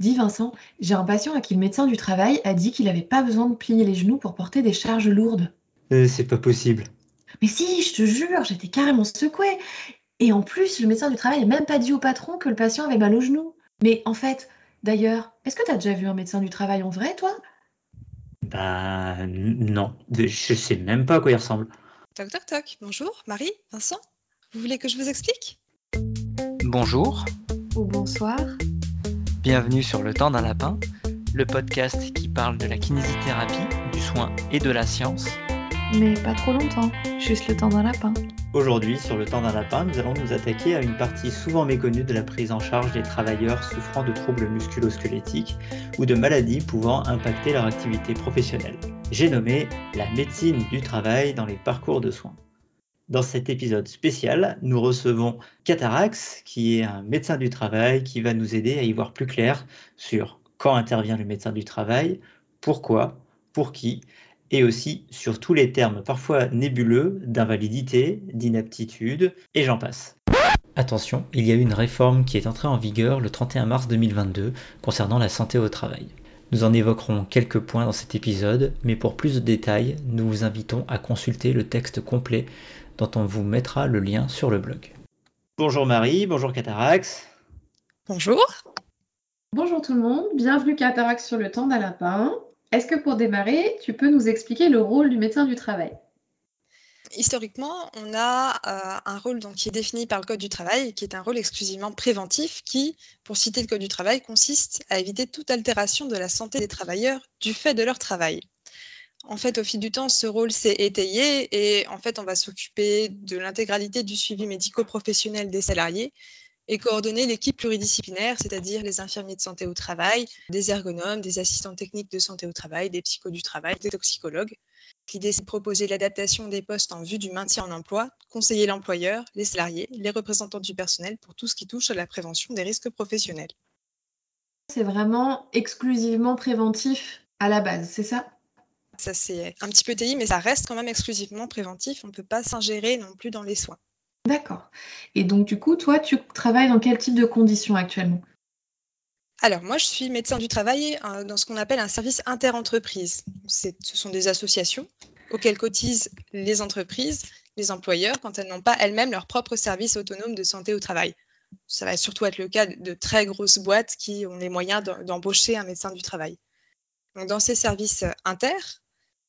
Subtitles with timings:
[0.00, 3.02] Dis Vincent, j'ai un patient à qui le médecin du travail a dit qu'il n'avait
[3.02, 5.52] pas besoin de plier les genoux pour porter des charges lourdes.
[5.92, 6.84] Euh, c'est pas possible.
[7.42, 9.58] Mais si, je te jure, j'étais carrément secouée.
[10.18, 12.54] Et en plus, le médecin du travail n'a même pas dit au patron que le
[12.54, 13.54] patient avait mal aux genoux.
[13.82, 14.48] Mais en fait,
[14.82, 17.36] d'ailleurs, est-ce que tu as déjà vu un médecin du travail en vrai, toi?
[18.42, 21.68] Bah non, je sais même pas à quoi il ressemble.
[22.14, 24.00] Toc toc toc, bonjour, Marie, Vincent,
[24.54, 25.60] vous voulez que je vous explique?
[26.64, 27.26] Bonjour.
[27.76, 28.40] Ou bonsoir.
[29.42, 30.78] Bienvenue sur Le Temps d'un Lapin,
[31.32, 33.54] le podcast qui parle de la kinésithérapie,
[33.90, 35.30] du soin et de la science.
[35.98, 38.12] Mais pas trop longtemps, juste le temps d'un lapin.
[38.52, 42.04] Aujourd'hui, sur Le Temps d'un Lapin, nous allons nous attaquer à une partie souvent méconnue
[42.04, 45.56] de la prise en charge des travailleurs souffrant de troubles musculo-squelettiques
[45.96, 48.76] ou de maladies pouvant impacter leur activité professionnelle.
[49.10, 52.36] J'ai nommé la médecine du travail dans les parcours de soins.
[53.10, 58.34] Dans cet épisode spécial, nous recevons Catarax, qui est un médecin du travail qui va
[58.34, 62.20] nous aider à y voir plus clair sur quand intervient le médecin du travail,
[62.60, 63.18] pourquoi,
[63.52, 64.00] pour qui,
[64.52, 70.16] et aussi sur tous les termes parfois nébuleux d'invalidité, d'inaptitude, et j'en passe.
[70.76, 73.88] Attention, il y a eu une réforme qui est entrée en vigueur le 31 mars
[73.88, 74.52] 2022
[74.82, 76.06] concernant la santé au travail.
[76.52, 80.44] Nous en évoquerons quelques points dans cet épisode, mais pour plus de détails, nous vous
[80.44, 82.46] invitons à consulter le texte complet
[83.00, 84.92] dont on vous mettra le lien sur le blog.
[85.56, 87.26] Bonjour Marie, bonjour Catarax.
[88.06, 88.44] Bonjour.
[89.54, 92.34] Bonjour tout le monde, bienvenue Catarax sur le temps d'un lapin.
[92.72, 95.96] Est-ce que pour démarrer, tu peux nous expliquer le rôle du médecin du travail?
[97.16, 100.92] Historiquement, on a euh, un rôle donc, qui est défini par le Code du travail,
[100.94, 105.00] qui est un rôle exclusivement préventif, qui, pour citer le Code du travail, consiste à
[105.00, 108.42] éviter toute altération de la santé des travailleurs du fait de leur travail.
[109.24, 112.34] En fait, au fil du temps, ce rôle s'est étayé et en fait, on va
[112.34, 116.12] s'occuper de l'intégralité du suivi médico-professionnel des salariés
[116.68, 121.74] et coordonner l'équipe pluridisciplinaire, c'est-à-dire les infirmiers de santé au travail, des ergonomes, des assistants
[121.74, 124.54] techniques de santé au travail, des psychos du travail, des toxicologues.
[125.12, 129.24] L'idée, c'est de proposer l'adaptation des postes en vue du maintien en emploi, conseiller l'employeur,
[129.34, 132.62] les salariés, les représentants du personnel pour tout ce qui touche à la prévention des
[132.62, 133.50] risques professionnels.
[134.72, 138.26] C'est vraiment exclusivement préventif à la base, c'est ça?
[139.00, 142.04] Ça, c'est un petit peu TI, mais ça reste quand même exclusivement préventif.
[142.04, 143.78] On ne peut pas s'ingérer non plus dans les soins.
[144.26, 144.70] D'accord.
[145.14, 148.20] Et donc, du coup, toi, tu travailles dans quel type de conditions actuellement?
[149.40, 153.24] Alors, moi, je suis médecin du travail euh, dans ce qu'on appelle un service interentreprise.
[153.48, 154.86] Ce sont des associations
[155.30, 157.22] auxquelles cotisent les entreprises,
[157.56, 161.14] les employeurs, quand elles n'ont pas elles-mêmes leur propre service autonome de santé au travail.
[161.66, 165.56] Ça va surtout être le cas de très grosses boîtes qui ont les moyens d'embaucher
[165.56, 166.36] un médecin du travail.
[167.16, 168.54] Donc, dans ces services inter,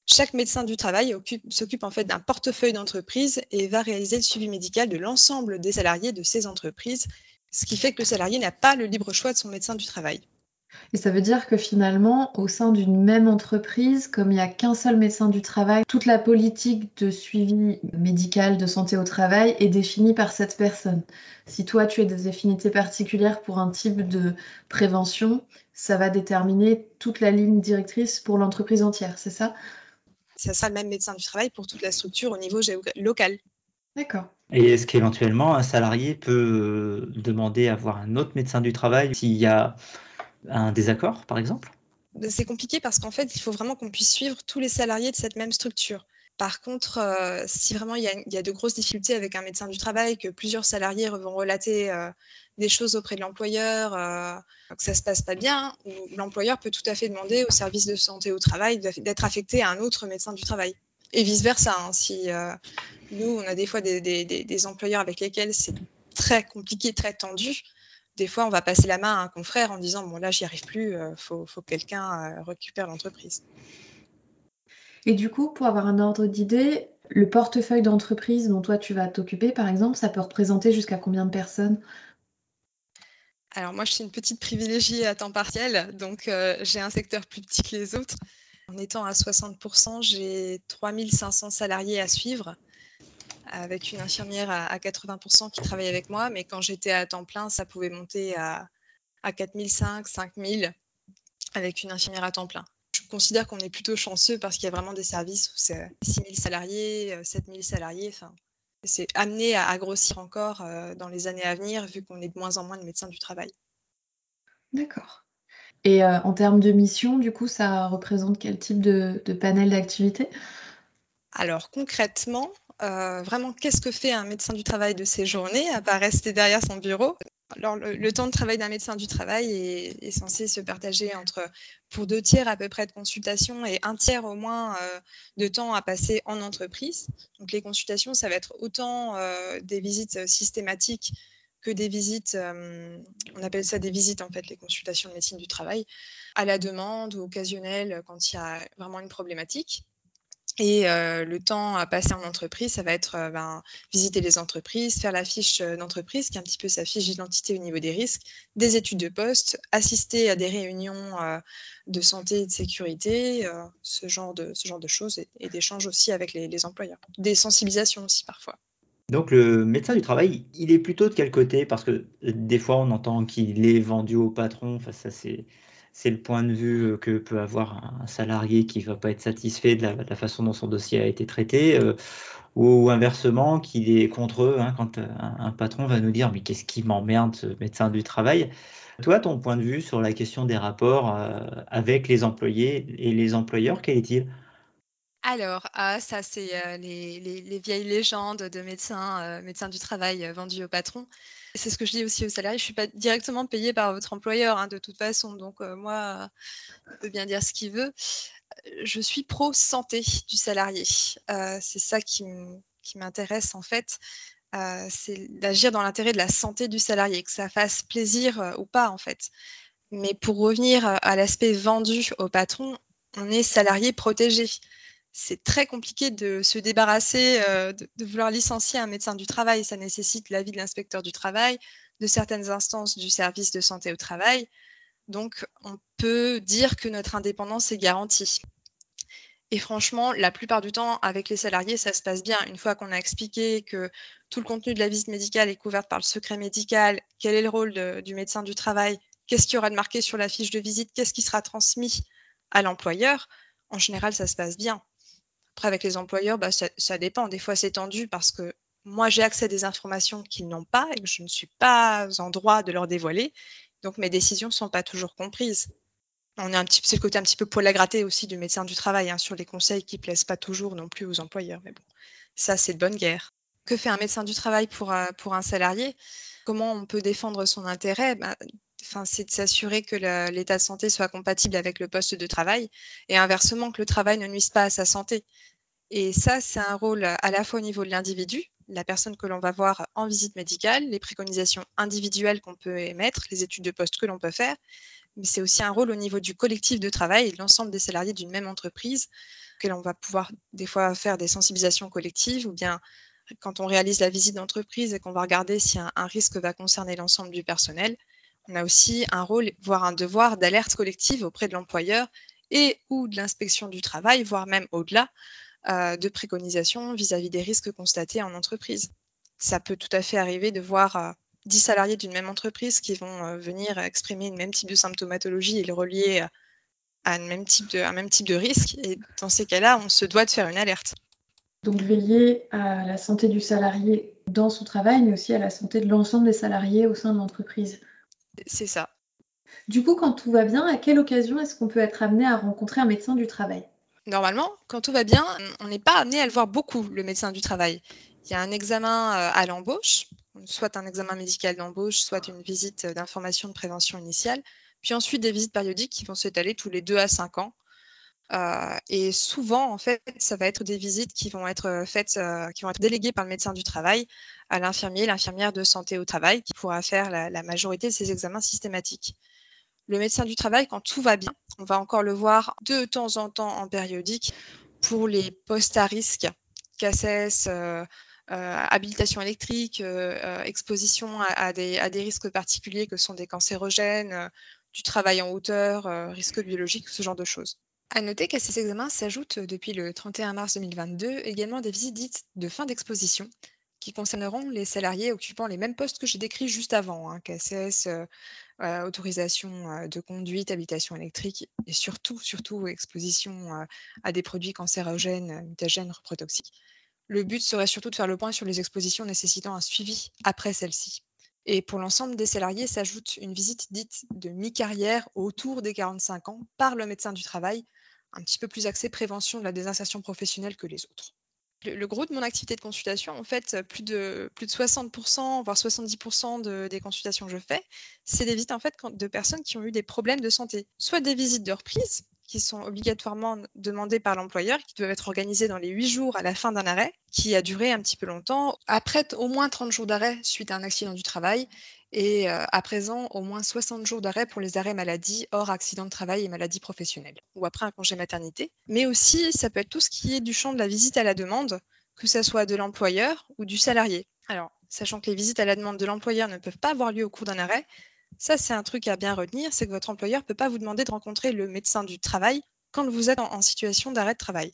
[0.06, 1.16] chaque médecin du travail
[1.50, 5.72] s'occupe en fait d'un portefeuille d'entreprise et va réaliser le suivi médical de l'ensemble des
[5.72, 7.07] salariés de ces entreprises,
[7.51, 9.85] ce qui fait que le salarié n'a pas le libre choix de son médecin du
[9.85, 10.22] travail.
[10.94, 14.47] Et ça veut dire que finalement, au sein d'une même entreprise, comme il n'y a
[14.47, 19.56] qu'un seul médecin du travail, toute la politique de suivi médical de santé au travail
[19.59, 21.03] est définie par cette personne.
[21.45, 24.34] Si toi, tu as des affinités particulières pour un type de
[24.69, 29.53] prévention, ça va déterminer toute la ligne directrice pour l'entreprise entière, c'est ça?
[30.41, 32.59] Ça sera le même médecin du travail pour toute la structure au niveau
[32.96, 33.38] local.
[33.96, 34.25] D'accord.
[34.52, 36.31] Et est-ce qu'éventuellement un salarié peut
[37.13, 39.75] euh, demander à avoir un autre médecin du travail s'il y a
[40.50, 41.72] un désaccord, par exemple?
[42.28, 45.16] C'est compliqué parce qu'en fait, il faut vraiment qu'on puisse suivre tous les salariés de
[45.16, 46.07] cette même structure.
[46.37, 49.77] Par contre, euh, si vraiment il y, a, de grosses difficultés avec un médecin du
[49.77, 52.09] travail, que plusieurs salariés vont relater euh,
[52.57, 54.35] des choses auprès de l'employeur, euh,
[54.75, 55.75] que ça se passe pas bien,
[56.17, 59.69] l'employeur peut tout à fait demander au service de santé au travail d'être affecté à
[59.69, 60.73] un autre médecin du travail.
[61.13, 61.75] Et vice-versa.
[61.77, 62.29] Hein, si
[63.11, 65.75] nous, on a des fois des, employeurs avec lesquels c'est
[66.15, 67.61] très compliqué, très tendu,
[68.15, 70.45] des fois, on va passer la main à un confrère en disant Bon, là, j'y
[70.45, 73.43] arrive plus, il faut, faut, que quelqu'un récupère l'entreprise.
[75.06, 79.07] Et du coup, pour avoir un ordre d'idée, le portefeuille d'entreprise dont toi tu vas
[79.07, 81.81] t'occuper, par exemple, ça peut représenter jusqu'à combien de personnes?
[83.53, 87.25] Alors moi, je suis une petite privilégiée à temps partiel, donc euh, j'ai un secteur
[87.25, 88.16] plus petit que les autres.
[88.70, 92.55] En étant à 60%, j'ai 3500 salariés à suivre,
[93.47, 97.49] avec une infirmière à, 80% qui travaille avec moi, mais quand j'étais à temps plein,
[97.49, 98.70] ça pouvait monter à,
[99.23, 100.73] à 4500, 5000
[101.53, 102.64] avec une infirmière à temps plein
[103.11, 106.13] considère qu'on est plutôt chanceux parce qu'il y a vraiment des services où c'est 6
[106.13, 108.09] 000 salariés, 7 000 salariés.
[108.11, 108.34] Enfin,
[108.84, 112.40] c'est amené à, grossir encore euh, dans les années à venir vu qu'on est de
[112.40, 113.52] moins en moins de médecins du travail.
[114.73, 115.25] D'accord.
[115.84, 120.29] Et euh, en termes de mission, du coup, ça représente quel type de, panel d'activité?
[121.34, 125.81] Alors concrètement, euh, vraiment, qu'est-ce que fait un médecin du travail de ses journées à
[125.81, 127.17] part rester derrière son bureau?
[127.57, 131.45] Alors, le, temps de travail d'un médecin du travail est, censé se partager entre
[131.89, 134.99] pour deux tiers à peu près de consultation et un tiers au moins euh,
[135.37, 137.07] de temps à passer en entreprise.
[137.39, 141.13] Donc, les consultations, ça va être autant euh, des visites systématiques
[141.61, 142.35] que des visites,
[143.35, 145.85] on appelle ça des visites en fait, les consultations de médecine du travail,
[146.34, 149.85] à la demande ou occasionnelles quand il y a vraiment une problématique.
[150.59, 153.63] Et euh, le temps à passer en entreprise, ça va être euh, ben,
[153.93, 157.05] visiter les entreprises, faire la fiche euh, d'entreprise, qui est un petit peu sa fiche
[157.05, 158.21] d'identité au niveau des risques,
[158.55, 161.41] des études de poste, assister à des réunions
[161.87, 163.47] de santé et de sécurité,
[163.81, 164.53] ce, genre de,
[164.87, 166.99] choses, et, d'échanges aussi avec les, employeurs.
[167.17, 168.57] Des sensibilisations aussi parfois.
[169.09, 171.65] Donc le médecin du travail, il est plutôt de quel côté?
[171.65, 174.79] Parce que des fois, on entend qu'il est vendu au patron.
[174.91, 175.45] Ça, c'est
[175.93, 179.22] c'est le point de vue que peut avoir un salarié qui ne va pas être
[179.22, 181.93] satisfait de la, façon dont son dossier a été traité, euh,
[182.55, 186.66] ou inversement, qu'il est contre eux, hein, quand un, patron va nous dire mais qu'est-ce
[186.66, 188.49] qui m'emmerde ce médecin du travail?
[189.02, 193.11] Toi, ton point de vue sur la question des rapports euh, avec les employés et
[193.14, 194.28] les employeurs, quel est-il?
[195.23, 200.68] Alors, ah, ça, c'est euh, les, vieilles légendes de médecins, médecins du travail vendus au
[200.68, 201.08] patron.
[201.56, 202.58] C'est ce que je dis aussi aux salariés.
[202.58, 205.34] Je ne suis pas directement payée par votre employeur hein, de toute façon.
[205.34, 206.29] Donc, euh, moi,
[206.91, 207.94] il peut bien dire ce qu'il veut.
[208.84, 210.84] Je suis pro-santé du salarié.
[211.29, 212.23] Euh, c'est ça qui
[212.96, 214.00] m'intéresse en fait.
[214.56, 218.66] Euh, c'est d'agir dans l'intérêt de la santé du salarié, que ça fasse plaisir ou
[218.66, 219.29] pas en fait.
[219.91, 222.78] Mais pour revenir à l'aspect vendu au patron,
[223.18, 224.50] on est salarié protégé
[225.11, 229.63] c'est très compliqué de se débarrasser, euh, de, vouloir licencier un médecin du travail.
[229.63, 231.59] Ça nécessite l'avis de l'inspecteur du travail,
[231.99, 234.47] de certaines instances du service de santé au travail.
[235.08, 238.40] Donc, on peut dire que notre indépendance est garantie.
[239.53, 242.37] Et franchement, la plupart du temps, avec les salariés, ça se passe bien.
[242.47, 243.90] Une fois qu'on a expliqué que
[244.29, 247.41] tout le contenu de la visite médicale est couvert par le secret médical, quel est
[247.41, 248.97] le rôle du médecin du travail,
[249.28, 252.03] qu'est-ce qu'il y aura de marqué sur la fiche de visite, qu'est-ce qui sera transmis
[252.52, 253.28] à l'employeur,
[253.69, 254.81] en général, ça se passe bien.
[255.55, 257.27] Après, avec les employeurs, bah, ça, dépend.
[257.27, 258.53] Des fois, c'est tendu parce que
[258.86, 262.07] moi, j'ai accès à des informations qu'ils n'ont pas et que je ne suis pas
[262.19, 263.33] en droit de leur dévoiler.
[263.83, 265.69] Donc, mes décisions ne sont pas toujours comprises.
[266.38, 268.38] On est un petit, c'est le côté un petit peu poil à gratter aussi du
[268.38, 271.19] médecin du travail hein, sur les conseils qui ne plaisent pas toujours non plus aux
[271.19, 271.62] employeurs.
[271.63, 271.83] Mais bon,
[272.36, 273.33] ça, c'est de bonne guerre.
[273.65, 275.95] Que fait un médecin du travail pour, euh, un salarié?
[276.45, 278.15] Comment on peut défendre son intérêt?
[278.15, 278.36] Bah,
[279.05, 279.95] c'est de s'assurer que
[280.31, 282.69] l'état de santé soit compatible avec le poste de travail
[283.10, 285.24] et inversement que le travail ne nuise pas à sa santé.
[285.89, 289.27] Et ça, c'est un rôle à la fois au niveau de l'individu, la personne que
[289.27, 293.72] l'on va voir en visite médicale, les préconisations individuelles qu'on peut émettre, les études de
[293.72, 294.55] poste que l'on peut faire,
[295.17, 298.13] mais c'est aussi un rôle au niveau du collectif de travail de l'ensemble des salariés
[298.13, 299.07] d'une même entreprise,
[299.60, 302.79] que l'on va pouvoir des fois faire des sensibilisations collectives ou bien
[303.39, 306.95] quand on réalise la visite d'entreprise et qu'on va regarder si un risque va concerner
[306.95, 307.95] l'ensemble du personnel,
[308.48, 312.08] on a aussi un rôle, voire un devoir d'alerte collective auprès de l'employeur
[312.50, 315.10] et ou de l'inspection du travail, voire même au-delà,
[315.70, 318.91] euh, de préconisations vis-à-vis des risques constatés en entreprise.
[319.38, 321.15] Ça peut tout à fait arriver de voir
[321.46, 324.75] 10 euh, salariés d'une même entreprise qui vont euh, venir exprimer une même type de
[324.75, 326.25] symptomatologie et le relier
[327.03, 328.77] à un même type de, un même type de risque.
[328.79, 330.96] Et dans ces cas-là, on se doit de faire une alerte.
[331.63, 335.79] Donc veiller à la santé du salarié dans son travail, mais aussi à la santé
[335.79, 337.79] de l'ensemble des salariés au sein de l'entreprise.
[338.48, 338.89] C'est ça.
[339.67, 342.38] Du coup, quand tout va bien, à quelle occasion est-ce qu'on peut être amené à
[342.38, 343.67] rencontrer un médecin du travail?
[344.08, 345.25] Normalement, quand tout va bien,
[345.60, 347.82] on n'est pas amené à le voir beaucoup, le médecin du travail.
[348.25, 350.06] Il y a un examen euh, à l'embauche,
[350.46, 354.41] soit un examen médical d'embauche, soit une visite d'information de prévention initiale,
[354.82, 357.53] puis ensuite des visites périodiques qui vont s'étaler tous les deux à cinq ans.
[358.34, 362.50] Euh, et souvent, en fait, ça va être des visites qui vont être faites, euh,
[362.52, 364.08] qui vont être déléguées par le médecin du travail
[364.50, 368.42] à l'infirmier, l'infirmière de santé au travail, qui pourra faire la, majorité de ces examens
[368.42, 369.16] systématiques.
[369.88, 373.18] Le médecin du travail, quand tout va bien, on va encore le voir de temps
[373.18, 374.34] en temps en périodique
[374.82, 376.28] pour les postes à risque,
[376.78, 377.86] CACES, euh,
[378.30, 379.84] habilitation électrique,
[380.46, 384.30] exposition à, des, à, des, risques particuliers que sont des cancérogènes,
[384.74, 385.84] du travail en hauteur,
[386.14, 387.58] risques biologiques, ce genre de choses.
[387.93, 392.24] À noter qu'à ces examens s'ajoutent depuis le 31 mars 2022 également des visites dites
[392.38, 393.29] de fin d'exposition
[393.81, 397.88] qui concerneront les salariés occupant les mêmes postes que j'ai décrits juste avant, hein, KSS,
[397.88, 398.05] euh,
[398.62, 403.67] euh, autorisation euh, de conduite, habitation électrique et surtout, surtout exposition
[404.03, 406.53] à des produits cancérogènes, mutagènes, reprotoxiques.
[407.07, 410.53] Le but serait surtout de faire le point sur les expositions nécessitant un suivi après
[410.53, 411.03] celle-ci.
[411.45, 416.39] Et pour l'ensemble des salariés s'ajoute une visite dite de mi-carrière autour des 45 ans
[416.55, 417.65] par le médecin du travail
[418.13, 421.13] un petit peu plus axé prévention de la désinsertion professionnelle que les autres.
[421.63, 425.56] Le, gros de mon activité de consultation, en fait, plus de, plus de 60%, voire
[425.56, 427.63] 70% des consultations que je fais,
[428.03, 430.65] c'est des visites en fait, de personnes qui ont eu des problèmes de santé.
[430.80, 435.50] Soit des visites de reprise, qui sont obligatoirement demandées par l'employeur, qui doivent être organisées
[435.50, 438.06] dans les 8 jours à la fin d'un arrêt, qui a duré un petit peu
[438.06, 441.50] longtemps, après au moins 30 jours d'arrêt suite à un accident du travail,
[441.91, 445.86] et euh, à présent au moins 60 jours d'arrêt pour les arrêts maladie hors accident
[445.86, 448.51] de travail et maladie professionnelle, ou après un congé maternité.
[448.67, 451.03] Mais aussi, ça peut être tout ce qui est du champ de la visite à
[451.03, 451.60] la demande,
[451.95, 454.07] que ce soit de l'employeur ou du salarié.
[454.27, 457.03] Alors, sachant que les visites à la demande de l'employeur ne peuvent pas avoir lieu
[457.03, 457.65] au cours d'un arrêt,
[458.17, 460.57] ça, c'est un truc à bien retenir, c'est que votre employeur ne peut pas vous
[460.57, 464.51] demander de rencontrer le médecin du travail quand vous êtes en, situation d'arrêt de travail.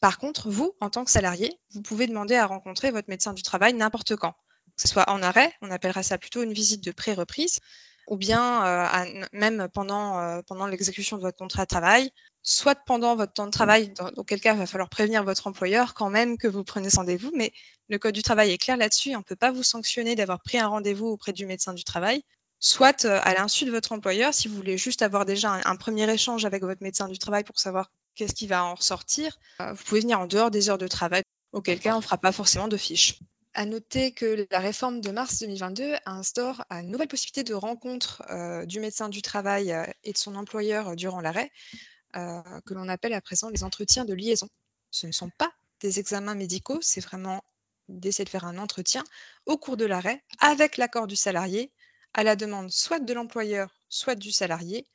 [0.00, 3.42] Par contre, vous, en tant que salarié, vous pouvez demander à rencontrer votre médecin du
[3.42, 4.34] travail n'importe quand.
[4.76, 7.60] Que ce soit en arrêt, on appellera ça plutôt une visite de pré-reprise,
[8.06, 12.10] ou bien euh, même pendant, euh, pendant l'exécution de votre contrat de travail,
[12.42, 15.94] soit pendant votre temps de travail, dans, auquel cas il va falloir prévenir votre employeur
[15.94, 17.52] quand même que vous prenez rendez-vous, mais
[17.88, 20.58] le Code du travail est clair là-dessus, on ne peut pas vous sanctionner d'avoir pris
[20.58, 22.22] un rendez-vous auprès du médecin du travail
[22.64, 26.10] soit euh, à l'insu de votre employeur, si vous voulez juste avoir déjà un, premier
[26.10, 30.00] échange avec votre médecin du travail pour savoir qu'est-ce qui va en ressortir, vous pouvez
[30.00, 32.78] venir en dehors des heures de travail, auquel cas on ne fera pas forcément de
[32.78, 33.18] fiche.
[33.54, 38.66] À noter que la réforme de mars 2022 instaure une nouvelle possibilité de rencontre euh,
[38.66, 41.50] du médecin du travail et de son employeur durant l'arrêt,
[42.12, 44.48] que l'on appelle à présent les entretiens de liaison.
[44.92, 47.42] Ce ne sont pas des examens médicaux, c'est vraiment
[47.88, 49.04] d'essayer de faire un entretien
[49.46, 51.72] au cours de l'arrêt avec l'accord du salarié
[52.14, 54.86] à la demande soit de l'employeur, soit du salarié,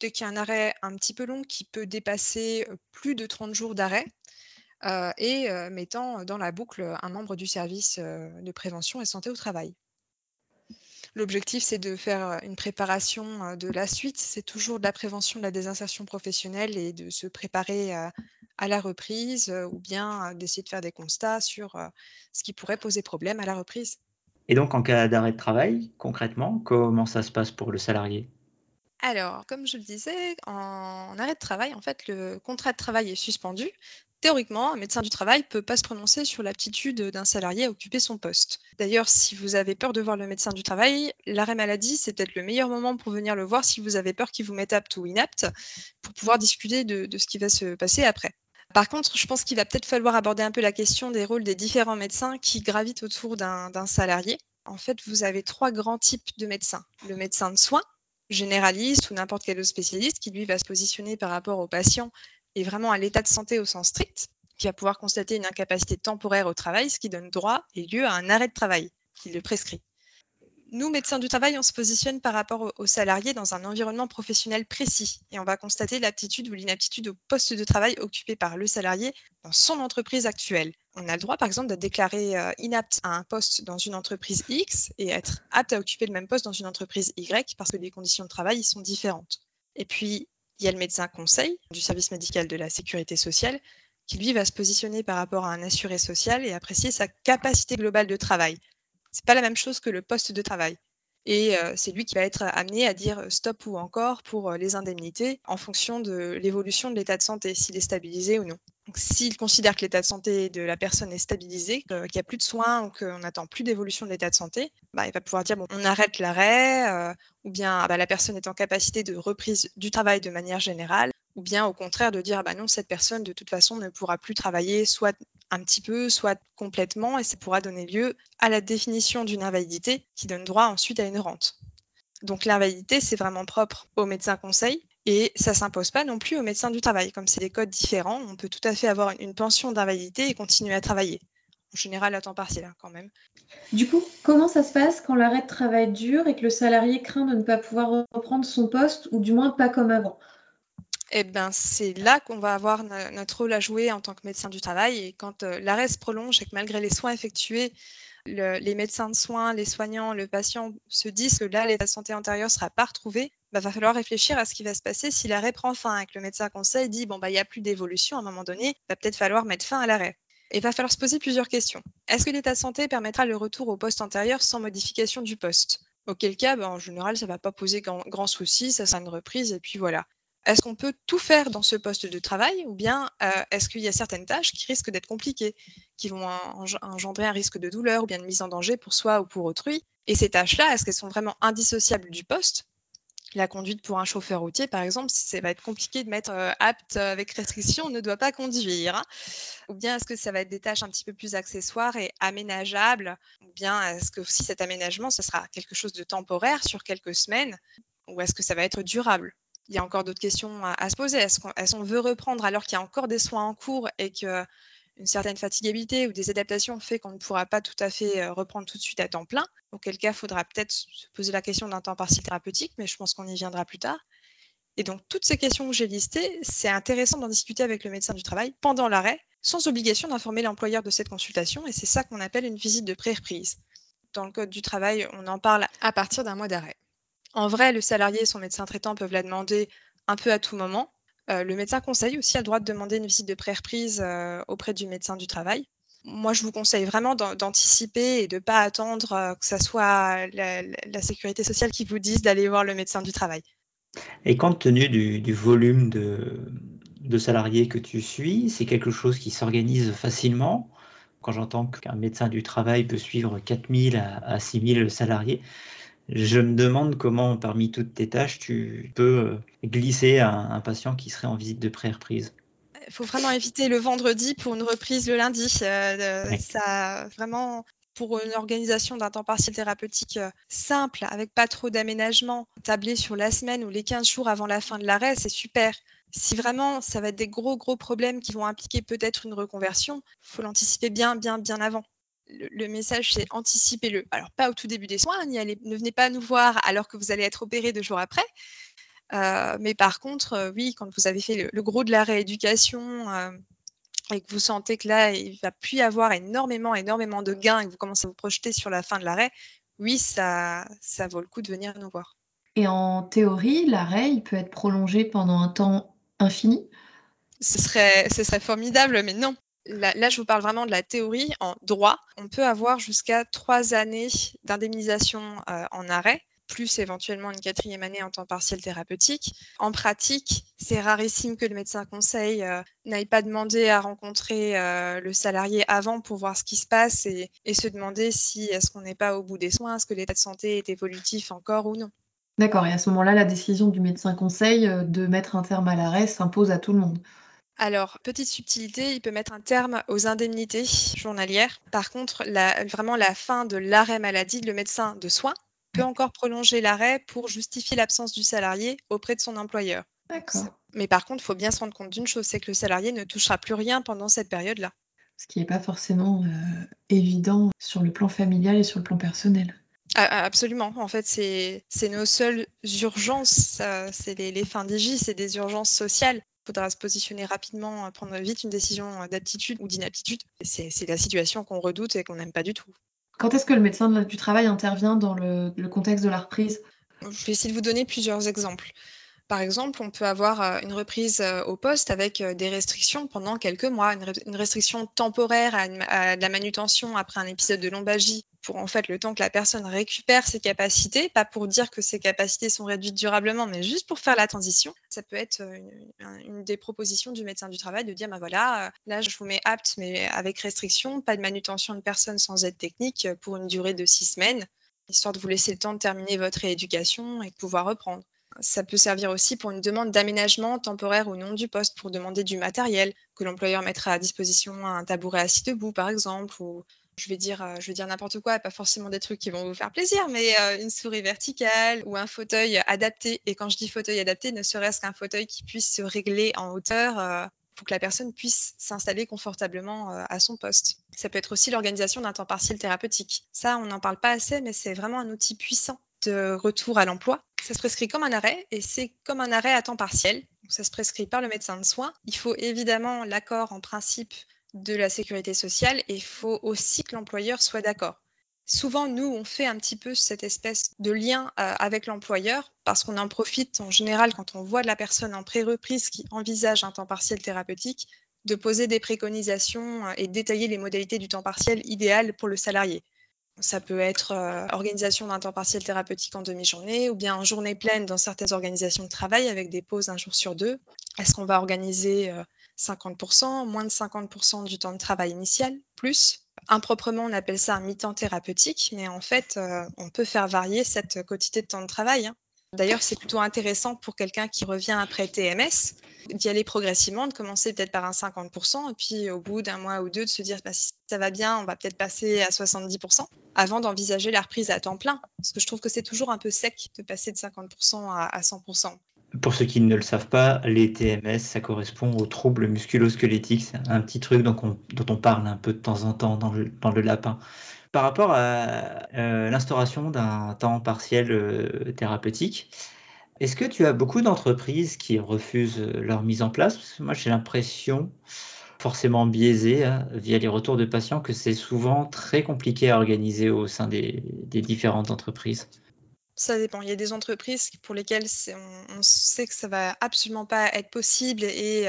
[0.00, 3.26] dès qu'il y a un arrêt un petit peu long qui peut dépasser plus de
[3.26, 4.06] 30 jours d'arrêt,
[4.82, 9.74] et mettant dans la boucle un membre du service de prévention et santé au travail.
[11.14, 14.18] L'objectif, c'est de faire une préparation de la suite.
[14.18, 18.12] C'est toujours de la prévention de la désinsertion professionnelle et de se préparer à,
[18.56, 21.76] à la reprise ou bien d'essayer de faire des constats sur
[22.32, 23.96] ce qui pourrait poser problème à la reprise.
[24.48, 28.30] Et donc, en cas d'arrêt de travail, concrètement, comment ça se passe pour le salarié?
[29.00, 33.10] Alors, comme je le disais, en arrêt de travail, en fait, le contrat de travail
[33.10, 33.70] est suspendu.
[34.20, 37.70] Théoriquement, un médecin du travail ne peut pas se prononcer sur l'aptitude d'un salarié à
[37.70, 38.58] occuper son poste.
[38.76, 42.34] D'ailleurs, si vous avez peur de voir le médecin du travail, l'arrêt maladie, c'est peut-être
[42.34, 44.96] le meilleur moment pour venir le voir si vous avez peur qu'il vous mette apte
[44.96, 45.46] ou inapte,
[46.02, 48.32] pour pouvoir discuter de, ce qui va se passer après.
[48.74, 51.44] Par contre, je pense qu'il va peut-être falloir aborder un peu la question des rôles
[51.44, 54.36] des différents médecins qui gravitent autour d'un salarié.
[54.64, 56.84] En fait, vous avez trois grands types de médecins.
[57.08, 57.84] Le médecin de soins,
[58.30, 62.10] généraliste ou n'importe quel autre spécialiste qui, lui, va se positionner par rapport au patient
[62.54, 64.28] et vraiment à l'état de santé au sens strict,
[64.58, 68.04] qui va pouvoir constater une incapacité temporaire au travail, ce qui donne droit et lieu
[68.04, 69.80] à un arrêt de travail qui le prescrit
[70.70, 74.66] nous, médecins du travail, on se positionne par rapport aux salariés dans un environnement professionnel
[74.66, 78.66] précis et on va constater l'aptitude ou l'inaptitude au poste de travail occupé par le
[78.66, 79.14] salarié
[79.44, 80.72] dans son entreprise actuelle.
[80.94, 83.94] On a le droit, par exemple, d'être déclaré euh, inapte à un poste dans une
[83.94, 87.70] entreprise X et être apte à occuper le même poste dans une entreprise Y parce
[87.70, 89.40] que les conditions de travail y sont différentes.
[89.74, 90.28] Et puis,
[90.58, 93.60] il y a le médecin conseil du service médical de la sécurité sociale
[94.06, 97.76] qui, lui, va se positionner par rapport à un assuré social et apprécier sa capacité
[97.76, 98.58] globale de travail
[99.10, 100.76] c'est pas la même chose que le poste de travail.
[101.26, 104.56] Et euh, c'est lui qui va être amené à dire stop ou encore pour euh,
[104.56, 108.58] les indemnités en fonction de l'évolution de l'état de santé, s'il est stabilisé ou non.
[108.94, 112.38] S'il considère que l'état de santé de la personne est stabilisé, qu'il n'y a plus
[112.38, 115.44] de soins ou qu'on n'attend plus d'évolution de l'état de santé, bah, il va pouvoir
[115.44, 117.14] dire on arrête l'arrêt, euh,
[117.44, 120.60] ou bien ah bah, la personne est en capacité de reprise du travail de manière
[120.60, 123.88] générale, ou bien au contraire de dire bah non, cette personne de toute façon ne
[123.90, 125.16] pourra plus travailler soit
[125.50, 130.06] un petit peu, soit complètement, et ça pourra donner lieu à la définition d'une invalidité
[130.14, 131.58] qui donne droit ensuite à une rente.
[132.22, 136.42] Donc l'invalidité, c'est vraiment propre au médecin conseil et ça s'impose pas non plus au
[136.42, 137.12] médecin du travail.
[137.12, 140.34] Comme c'est des codes différents, on peut tout à fait avoir une pension d'invalidité et
[140.34, 141.22] continuer à travailler.
[141.72, 143.08] En général, à temps partiel hein, quand même.
[143.72, 147.00] Du coup, comment ça se passe quand l'arrêt de travail dure et que le salarié
[147.00, 150.18] craint de ne pas pouvoir reprendre son poste ou du moins pas comme avant?
[151.10, 154.50] Eh ben, c'est là qu'on va avoir notre rôle à jouer en tant que médecin
[154.50, 154.98] du travail.
[154.98, 157.72] Et quand euh, l'arrêt se prolonge et que malgré les soins effectués,
[158.26, 162.12] les médecins de soins, les soignants, le patient se disent que là, l'état de santé
[162.12, 165.10] antérieur ne sera pas retrouvé, bah, va falloir réfléchir à ce qui va se passer
[165.10, 167.44] si l'arrêt prend fin et que le médecin conseil dit bon, bah, il n'y a
[167.44, 170.18] plus d'évolution à un moment donné, va peut-être falloir mettre fin à l'arrêt.
[170.50, 171.82] Et il va falloir se poser plusieurs questions.
[172.08, 175.80] Est-ce que l'état de santé permettra le retour au poste antérieur sans modification du poste?
[176.06, 179.00] Auquel cas, bah, en général, ça ne va pas poser grand, grand souci, ça sera
[179.00, 180.06] une reprise et puis voilà.
[180.46, 183.82] Est-ce qu'on peut tout faire dans ce poste de travail ou bien euh, est-ce qu'il
[183.82, 185.54] y a certaines tâches qui risquent d'être compliquées,
[185.98, 186.26] qui vont
[186.80, 189.44] engendrer un risque de douleur ou bien de mise en danger pour soi ou pour
[189.44, 189.84] autrui?
[190.06, 192.66] Et ces tâches-là, est-ce qu'elles sont vraiment indissociables du poste?
[193.34, 196.52] La conduite pour un chauffeur routier, par exemple, ça va être compliqué de mettre euh,
[196.60, 198.96] apte avec restriction, ne doit pas conduire.
[198.96, 199.04] Hein.
[199.68, 202.10] Ou bien est-ce que ça va être des tâches un petit peu plus accessoires et
[202.20, 206.82] aménageables Ou bien est-ce que si cet aménagement, ce sera quelque chose de temporaire sur
[206.82, 207.58] quelques semaines
[208.08, 209.32] Ou est-ce que ça va être durable?
[209.68, 211.18] Il y a encore d'autres questions à, se poser.
[211.18, 214.46] Est-ce qu'on veut reprendre alors qu'il y a encore des soins en cours et que
[214.98, 218.32] une certaine fatigabilité ou des adaptations fait qu'on ne pourra pas tout à fait euh,
[218.32, 219.46] reprendre tout de suite à temps plein.
[219.72, 222.96] Auquel cas, il faudra peut-être se poser la question d'un temps partiel thérapeutique, mais je
[222.96, 223.98] pense qu'on y viendra plus tard.
[224.76, 228.14] Et donc, toutes ces questions que j'ai listées, c'est intéressant d'en discuter avec le médecin
[228.14, 232.20] du travail pendant l'arrêt, sans obligation d'informer l'employeur de cette consultation, et c'est ça qu'on
[232.20, 233.58] appelle une visite de pré-reprise.
[234.14, 236.76] Dans le Code du travail, on en parle à partir d'un mois d'arrêt.
[237.34, 239.68] En vrai, le salarié et son médecin traitant peuvent la demander
[240.06, 240.92] un peu à tout moment,
[241.30, 244.42] euh, le médecin conseil aussi a le droit de demander une visite de pré-reprise euh,
[244.48, 245.64] auprès du médecin du travail.
[246.04, 250.26] Moi, je vous conseille vraiment d'anticiper et de ne pas attendre euh, que ce soit
[250.28, 253.42] la, sécurité sociale qui vous dise d'aller voir le médecin du travail.
[254.24, 259.92] Et compte tenu du, volume de, salariés que tu suis, c'est quelque chose qui s'organise
[259.92, 260.70] facilement?
[261.20, 265.42] Quand j'entends qu'un médecin du travail peut suivre 4000 à, à 6000 salariés,
[266.08, 270.96] je me demande comment, parmi toutes tes tâches, tu peux euh, glisser un, un patient
[270.96, 272.32] qui serait en visite de pré-reprise.
[272.86, 275.46] Il faut vraiment éviter le vendredi pour une reprise le lundi.
[275.60, 281.68] Euh, ça, vraiment, pour une organisation d'un temps partiel thérapeutique euh, simple, avec pas trop
[281.68, 285.28] d'aménagement, tablé sur la semaine ou les 15 jours avant la fin de l'arrêt, c'est
[285.28, 285.74] super.
[286.10, 290.02] Si vraiment ça va être des gros, gros problèmes qui vont impliquer peut-être une reconversion,
[290.06, 291.84] il faut l'anticiper bien, bien, bien avant
[292.28, 294.04] le, message, c'est anticipez-le.
[294.10, 297.10] Alors, pas au tout début des soins, ne venez pas nous voir alors que vous
[297.12, 298.24] allez être opéré deux jours après.
[299.14, 303.08] Euh, mais par contre, euh, oui, quand vous avez fait le, gros de la rééducation
[303.08, 303.30] euh,
[304.12, 307.60] et que vous sentez que là, il va plus y avoir énormément, énormément de gains
[307.60, 309.30] et que vous commencez à vous projeter sur la fin de l'arrêt,
[309.78, 312.16] oui, ça, ça vaut le coup de venir nous voir.
[312.56, 316.68] Et en théorie, l'arrêt, il peut être prolongé pendant un temps infini?
[317.40, 319.36] Ce serait, ce serait formidable, mais non
[319.68, 321.32] là, je vous parle vraiment de la théorie.
[321.40, 324.08] En droit, on peut avoir jusqu'à trois années
[324.44, 329.34] d'indemnisation euh, en arrêt plus éventuellement une quatrième année en temps partiel thérapeutique.
[329.58, 334.98] En pratique, c'est rarissime que le médecin conseil euh, n'aille pas demander à rencontrer euh,
[335.02, 338.80] le salarié avant pour voir ce qui se passe et, se demander si est-ce qu'on
[338.80, 341.76] n'est pas au bout des soins, est-ce que l'état de santé est évolutif encore ou
[341.76, 341.90] non.
[342.38, 345.76] D'accord, et à ce moment-là, la décision du médecin conseil de mettre un terme à
[345.76, 346.98] l'arrêt s'impose à tout le monde.
[347.58, 350.64] Alors, petite subtilité, il peut mettre un terme aux indemnités
[350.96, 351.60] journalières.
[351.72, 352.24] Par contre,
[352.68, 355.34] vraiment la fin de l'arrêt maladie, le médecin de soins
[355.72, 359.82] peut encore prolonger l'arrêt pour justifier l'absence du salarié auprès de son employeur.
[360.08, 360.46] D'accord.
[360.74, 362.92] Mais par contre, il faut bien se rendre compte d'une chose, c'est que le salarié
[362.92, 364.72] ne touchera plus rien pendant cette période-là.
[365.16, 368.96] Ce qui n'est pas forcément euh, évident sur le plan familial et sur le plan
[368.96, 369.52] personnel.
[369.96, 370.72] Ah, ah, absolument.
[370.76, 372.46] En fait, c'est nos seules
[372.82, 373.60] urgences.
[373.90, 378.16] c'est les, les, fins d'IJ, c'est des urgences sociales faudra se positionner rapidement, euh, prendre
[378.16, 380.20] vite une décision euh, d'aptitude ou d'inaptitude.
[380.42, 382.72] C'est la situation qu'on redoute et qu'on n'aime pas du tout.
[383.18, 386.60] Quand est-ce que le médecin du travail intervient dans le, contexte de la reprise?
[387.02, 388.72] Je vais essayer de vous donner plusieurs exemples.
[389.28, 393.64] Par exemple, on peut avoir euh, une reprise au poste avec des restrictions pendant quelques
[393.64, 398.88] mois, une, restriction temporaire à, la manutention après un épisode de lombalgie pour en fait
[398.88, 402.64] le temps que la personne récupère ses capacités, pas pour dire que ses capacités sont
[402.64, 404.74] réduites durablement, mais juste pour faire la transition.
[404.88, 405.58] Ça peut être euh,
[406.24, 409.26] une, des propositions du médecin du travail de dire, bah voilà, euh, là je vous
[409.26, 413.36] mets apte, mais avec restriction, pas de manutention de personne sans aide technique euh, pour
[413.36, 414.46] une durée de six semaines,
[414.88, 418.02] histoire de vous laisser le temps de terminer votre rééducation et de pouvoir reprendre.
[418.40, 422.22] Ça peut servir aussi pour une demande d'aménagement temporaire ou non du poste, pour demander
[422.22, 426.64] du matériel que l'employeur mettra à disposition, un tabouret assis debout par exemple, ou
[426.98, 429.44] je vais dire, euh, je vais dire n'importe quoi, pas forcément des trucs qui vont
[429.44, 433.22] vous faire plaisir, mais euh, une souris verticale ou un fauteuil adapté.
[433.26, 436.50] Et quand je dis fauteuil adapté, ne serait-ce qu'un fauteuil qui puisse se régler en
[436.50, 440.76] hauteur euh, pour que la personne puisse s'installer confortablement à son poste.
[440.96, 443.24] Ça peut être aussi l'organisation d'un temps partiel thérapeutique.
[443.32, 446.84] Ça, on n'en parle pas assez, mais c'est vraiment un outil puissant de retour à
[446.84, 447.22] l'emploi.
[447.42, 450.24] Ça se prescrit comme un arrêt et c'est comme un arrêt à temps partiel.
[450.48, 451.92] Ça se prescrit par le médecin de soins.
[452.04, 454.14] Il faut évidemment l'accord en principe
[454.54, 458.00] de la sécurité sociale et il faut aussi que l'employeur soit d'accord.
[458.50, 462.82] Souvent, nous, on fait un petit peu cette espèce de lien euh, avec l'employeur parce
[462.82, 466.64] qu'on en profite en général quand on voit de la personne en pré-reprise qui envisage
[466.64, 467.88] un temps partiel thérapeutique
[468.24, 472.36] de poser des préconisations euh, et détailler les modalités du temps partiel idéal pour le
[472.36, 472.82] salarié.
[473.40, 477.54] Ça peut être euh, organisation d'un temps partiel thérapeutique en demi-journée ou bien en journée
[477.54, 480.58] pleine dans certaines organisations de travail avec des pauses un jour sur deux.
[480.98, 482.12] Est-ce qu'on va organiser
[482.58, 486.24] 50%, moins de 50% du temps de travail initial, plus?
[486.48, 490.64] Improprement, on appelle ça un mi-temps thérapeutique, mais en fait, euh, on peut faire varier
[490.64, 492.06] cette quantité de temps de travail.
[492.06, 492.16] Hein.
[492.56, 495.74] D'ailleurs, c'est plutôt intéressant pour quelqu'un qui revient après TMS
[496.14, 499.82] d'y aller progressivement, de commencer peut-être par un 50%, et puis au bout d'un mois
[499.82, 502.28] ou deux, de se dire bah, si ça va bien, on va peut-être passer à
[502.28, 504.98] 70%, avant d'envisager la reprise à temps plein.
[505.18, 508.20] Parce que je trouve que c'est toujours un peu sec de passer de 50% à,
[508.20, 508.78] 100%.
[509.20, 513.44] Pour ceux qui ne le savent pas, les TMS, ça correspond aux troubles musculo-squelettiques.
[513.44, 516.80] C'est un petit truc dont on, parle un peu de temps en temps dans le
[516.80, 517.18] lapin.
[517.72, 522.50] Par rapport à euh, l'instauration d'un temps partiel euh, thérapeutique,
[523.20, 526.56] est-ce que tu as beaucoup d'entreprises qui refusent euh, leur mise en place?
[526.56, 527.90] Parce que moi, j'ai l'impression,
[528.58, 533.28] forcément biaisée hein, via les retours de patients, que c'est souvent très compliqué à organiser
[533.28, 535.48] au sein des, différentes entreprises.
[536.14, 536.62] Ça dépend.
[536.62, 538.06] Il y a des entreprises pour lesquelles
[538.76, 541.68] on, sait que ça va absolument pas être possible et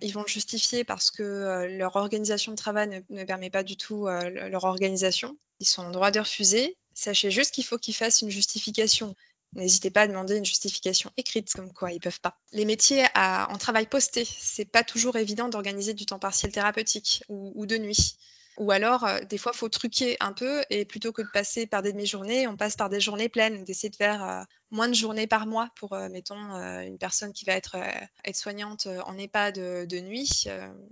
[0.00, 3.76] ils vont le justifier parce que euh, leur organisation de travail ne, permet pas du
[3.76, 5.36] tout euh, leur organisation.
[5.60, 6.76] Ils sont en droit de refuser.
[6.94, 9.14] Sachez juste qu'il faut qu'ils fassent une justification.
[9.54, 12.38] N'hésitez pas à demander une justification écrite, comme quoi ils peuvent pas.
[12.52, 17.64] Les métiers en travail posté, c'est pas toujours évident d'organiser du temps partiel thérapeutique ou
[17.64, 18.16] de nuit.
[18.58, 21.82] Ou alors, euh, des fois, faut truquer un peu et plutôt que de passer par
[21.82, 25.26] des demi-journées, on passe par des journées pleines, d'essayer de faire euh, moins de journées
[25.26, 27.76] par mois pour, euh, mettons, une personne qui va être
[28.32, 30.46] soignante en EHPAD de, de nuit.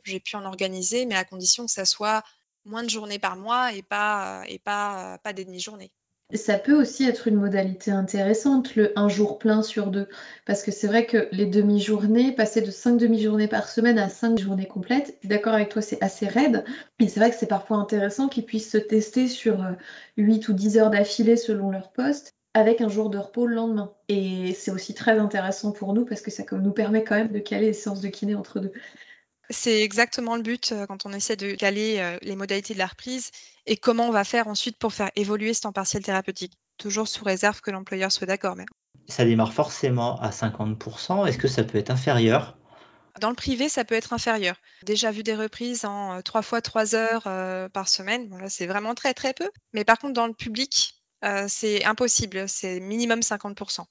[0.05, 2.23] J'ai pu en organiser, mais à condition que ça soit
[2.65, 5.93] moins de journées par mois et pas, et pas, pas des demi-journées.
[6.35, 10.09] Ça peut aussi être une modalité intéressante, le un jour plein sur deux.
[10.47, 14.39] Parce que c'est vrai que les demi-journées, passer de cinq demi-journées par semaine à cinq
[14.39, 16.65] journées complètes, d'accord avec toi, c'est assez raide.
[17.01, 19.63] Et c'est vrai que c'est parfois intéressant qu'ils puissent se tester sur
[20.17, 23.55] 8 euh, ou 10 heures d'affilée selon leur poste, avec un jour de repos le
[23.55, 23.93] lendemain.
[24.09, 27.41] Et c'est aussi très intéressant pour nous parce que ça nous permet quand même de
[27.41, 28.73] caler les séances de kiné entre deux.
[29.53, 32.87] C'est exactement le but euh, quand on essaie de caler euh, les modalités de la
[32.87, 33.31] reprise
[33.67, 36.59] et comment on va faire ensuite pour faire évoluer ce temps partiel thérapeutique.
[36.79, 38.57] Toujours sous réserve que l'employeur soit d'accord.
[38.57, 38.65] Mais...
[39.09, 41.27] Ça démarre forcément à 50%.
[41.27, 42.57] Est-ce que ça peut être inférieur?
[43.21, 44.57] Dans le privé, ça peut être inférieur.
[44.85, 48.67] Déjà vu des reprises en 3 euh, fois 3 heures par semaine, bon, là c'est
[48.67, 49.51] vraiment très très peu.
[49.75, 50.95] Mais par contre, dans le public,
[51.47, 53.85] c'est impossible, c'est minimum 50%.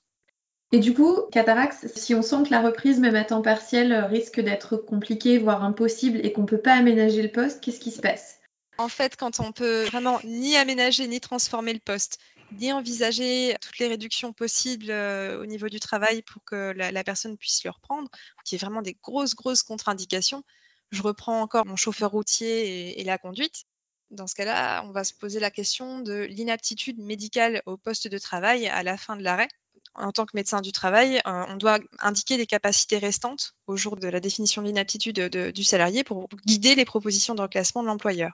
[0.74, 4.40] Et du coup, Catarax, si on sent que la reprise, même à temps partiel, risque
[4.40, 8.00] d'être compliquée, voire impossible, et qu'on ne peut pas aménager le poste, qu'est-ce qui se
[8.00, 8.40] passe?
[8.78, 12.20] En fait, quand on peut vraiment ni aménager ni transformer le poste,
[12.54, 17.38] ni envisager toutes les réductions possibles euh, au niveau du travail pour que la, personne
[17.38, 18.10] puisse le reprendre,
[18.46, 20.44] qui est vraiment des grosses, grosses contre-indications,
[20.92, 23.66] je reprends encore mon chauffeur routier et la conduite.
[24.10, 28.18] Dans ce cas-là, on va se poser la question de l'inaptitude médicale au poste de
[28.18, 29.48] travail à la fin de l'arrêt
[29.96, 33.98] en tant que médecin du travail, euh, on doit indiquer les capacités restantes au jour
[33.98, 38.32] de la définition de l'inaptitude du salarié pour guider les propositions de reclassement de l'employeur.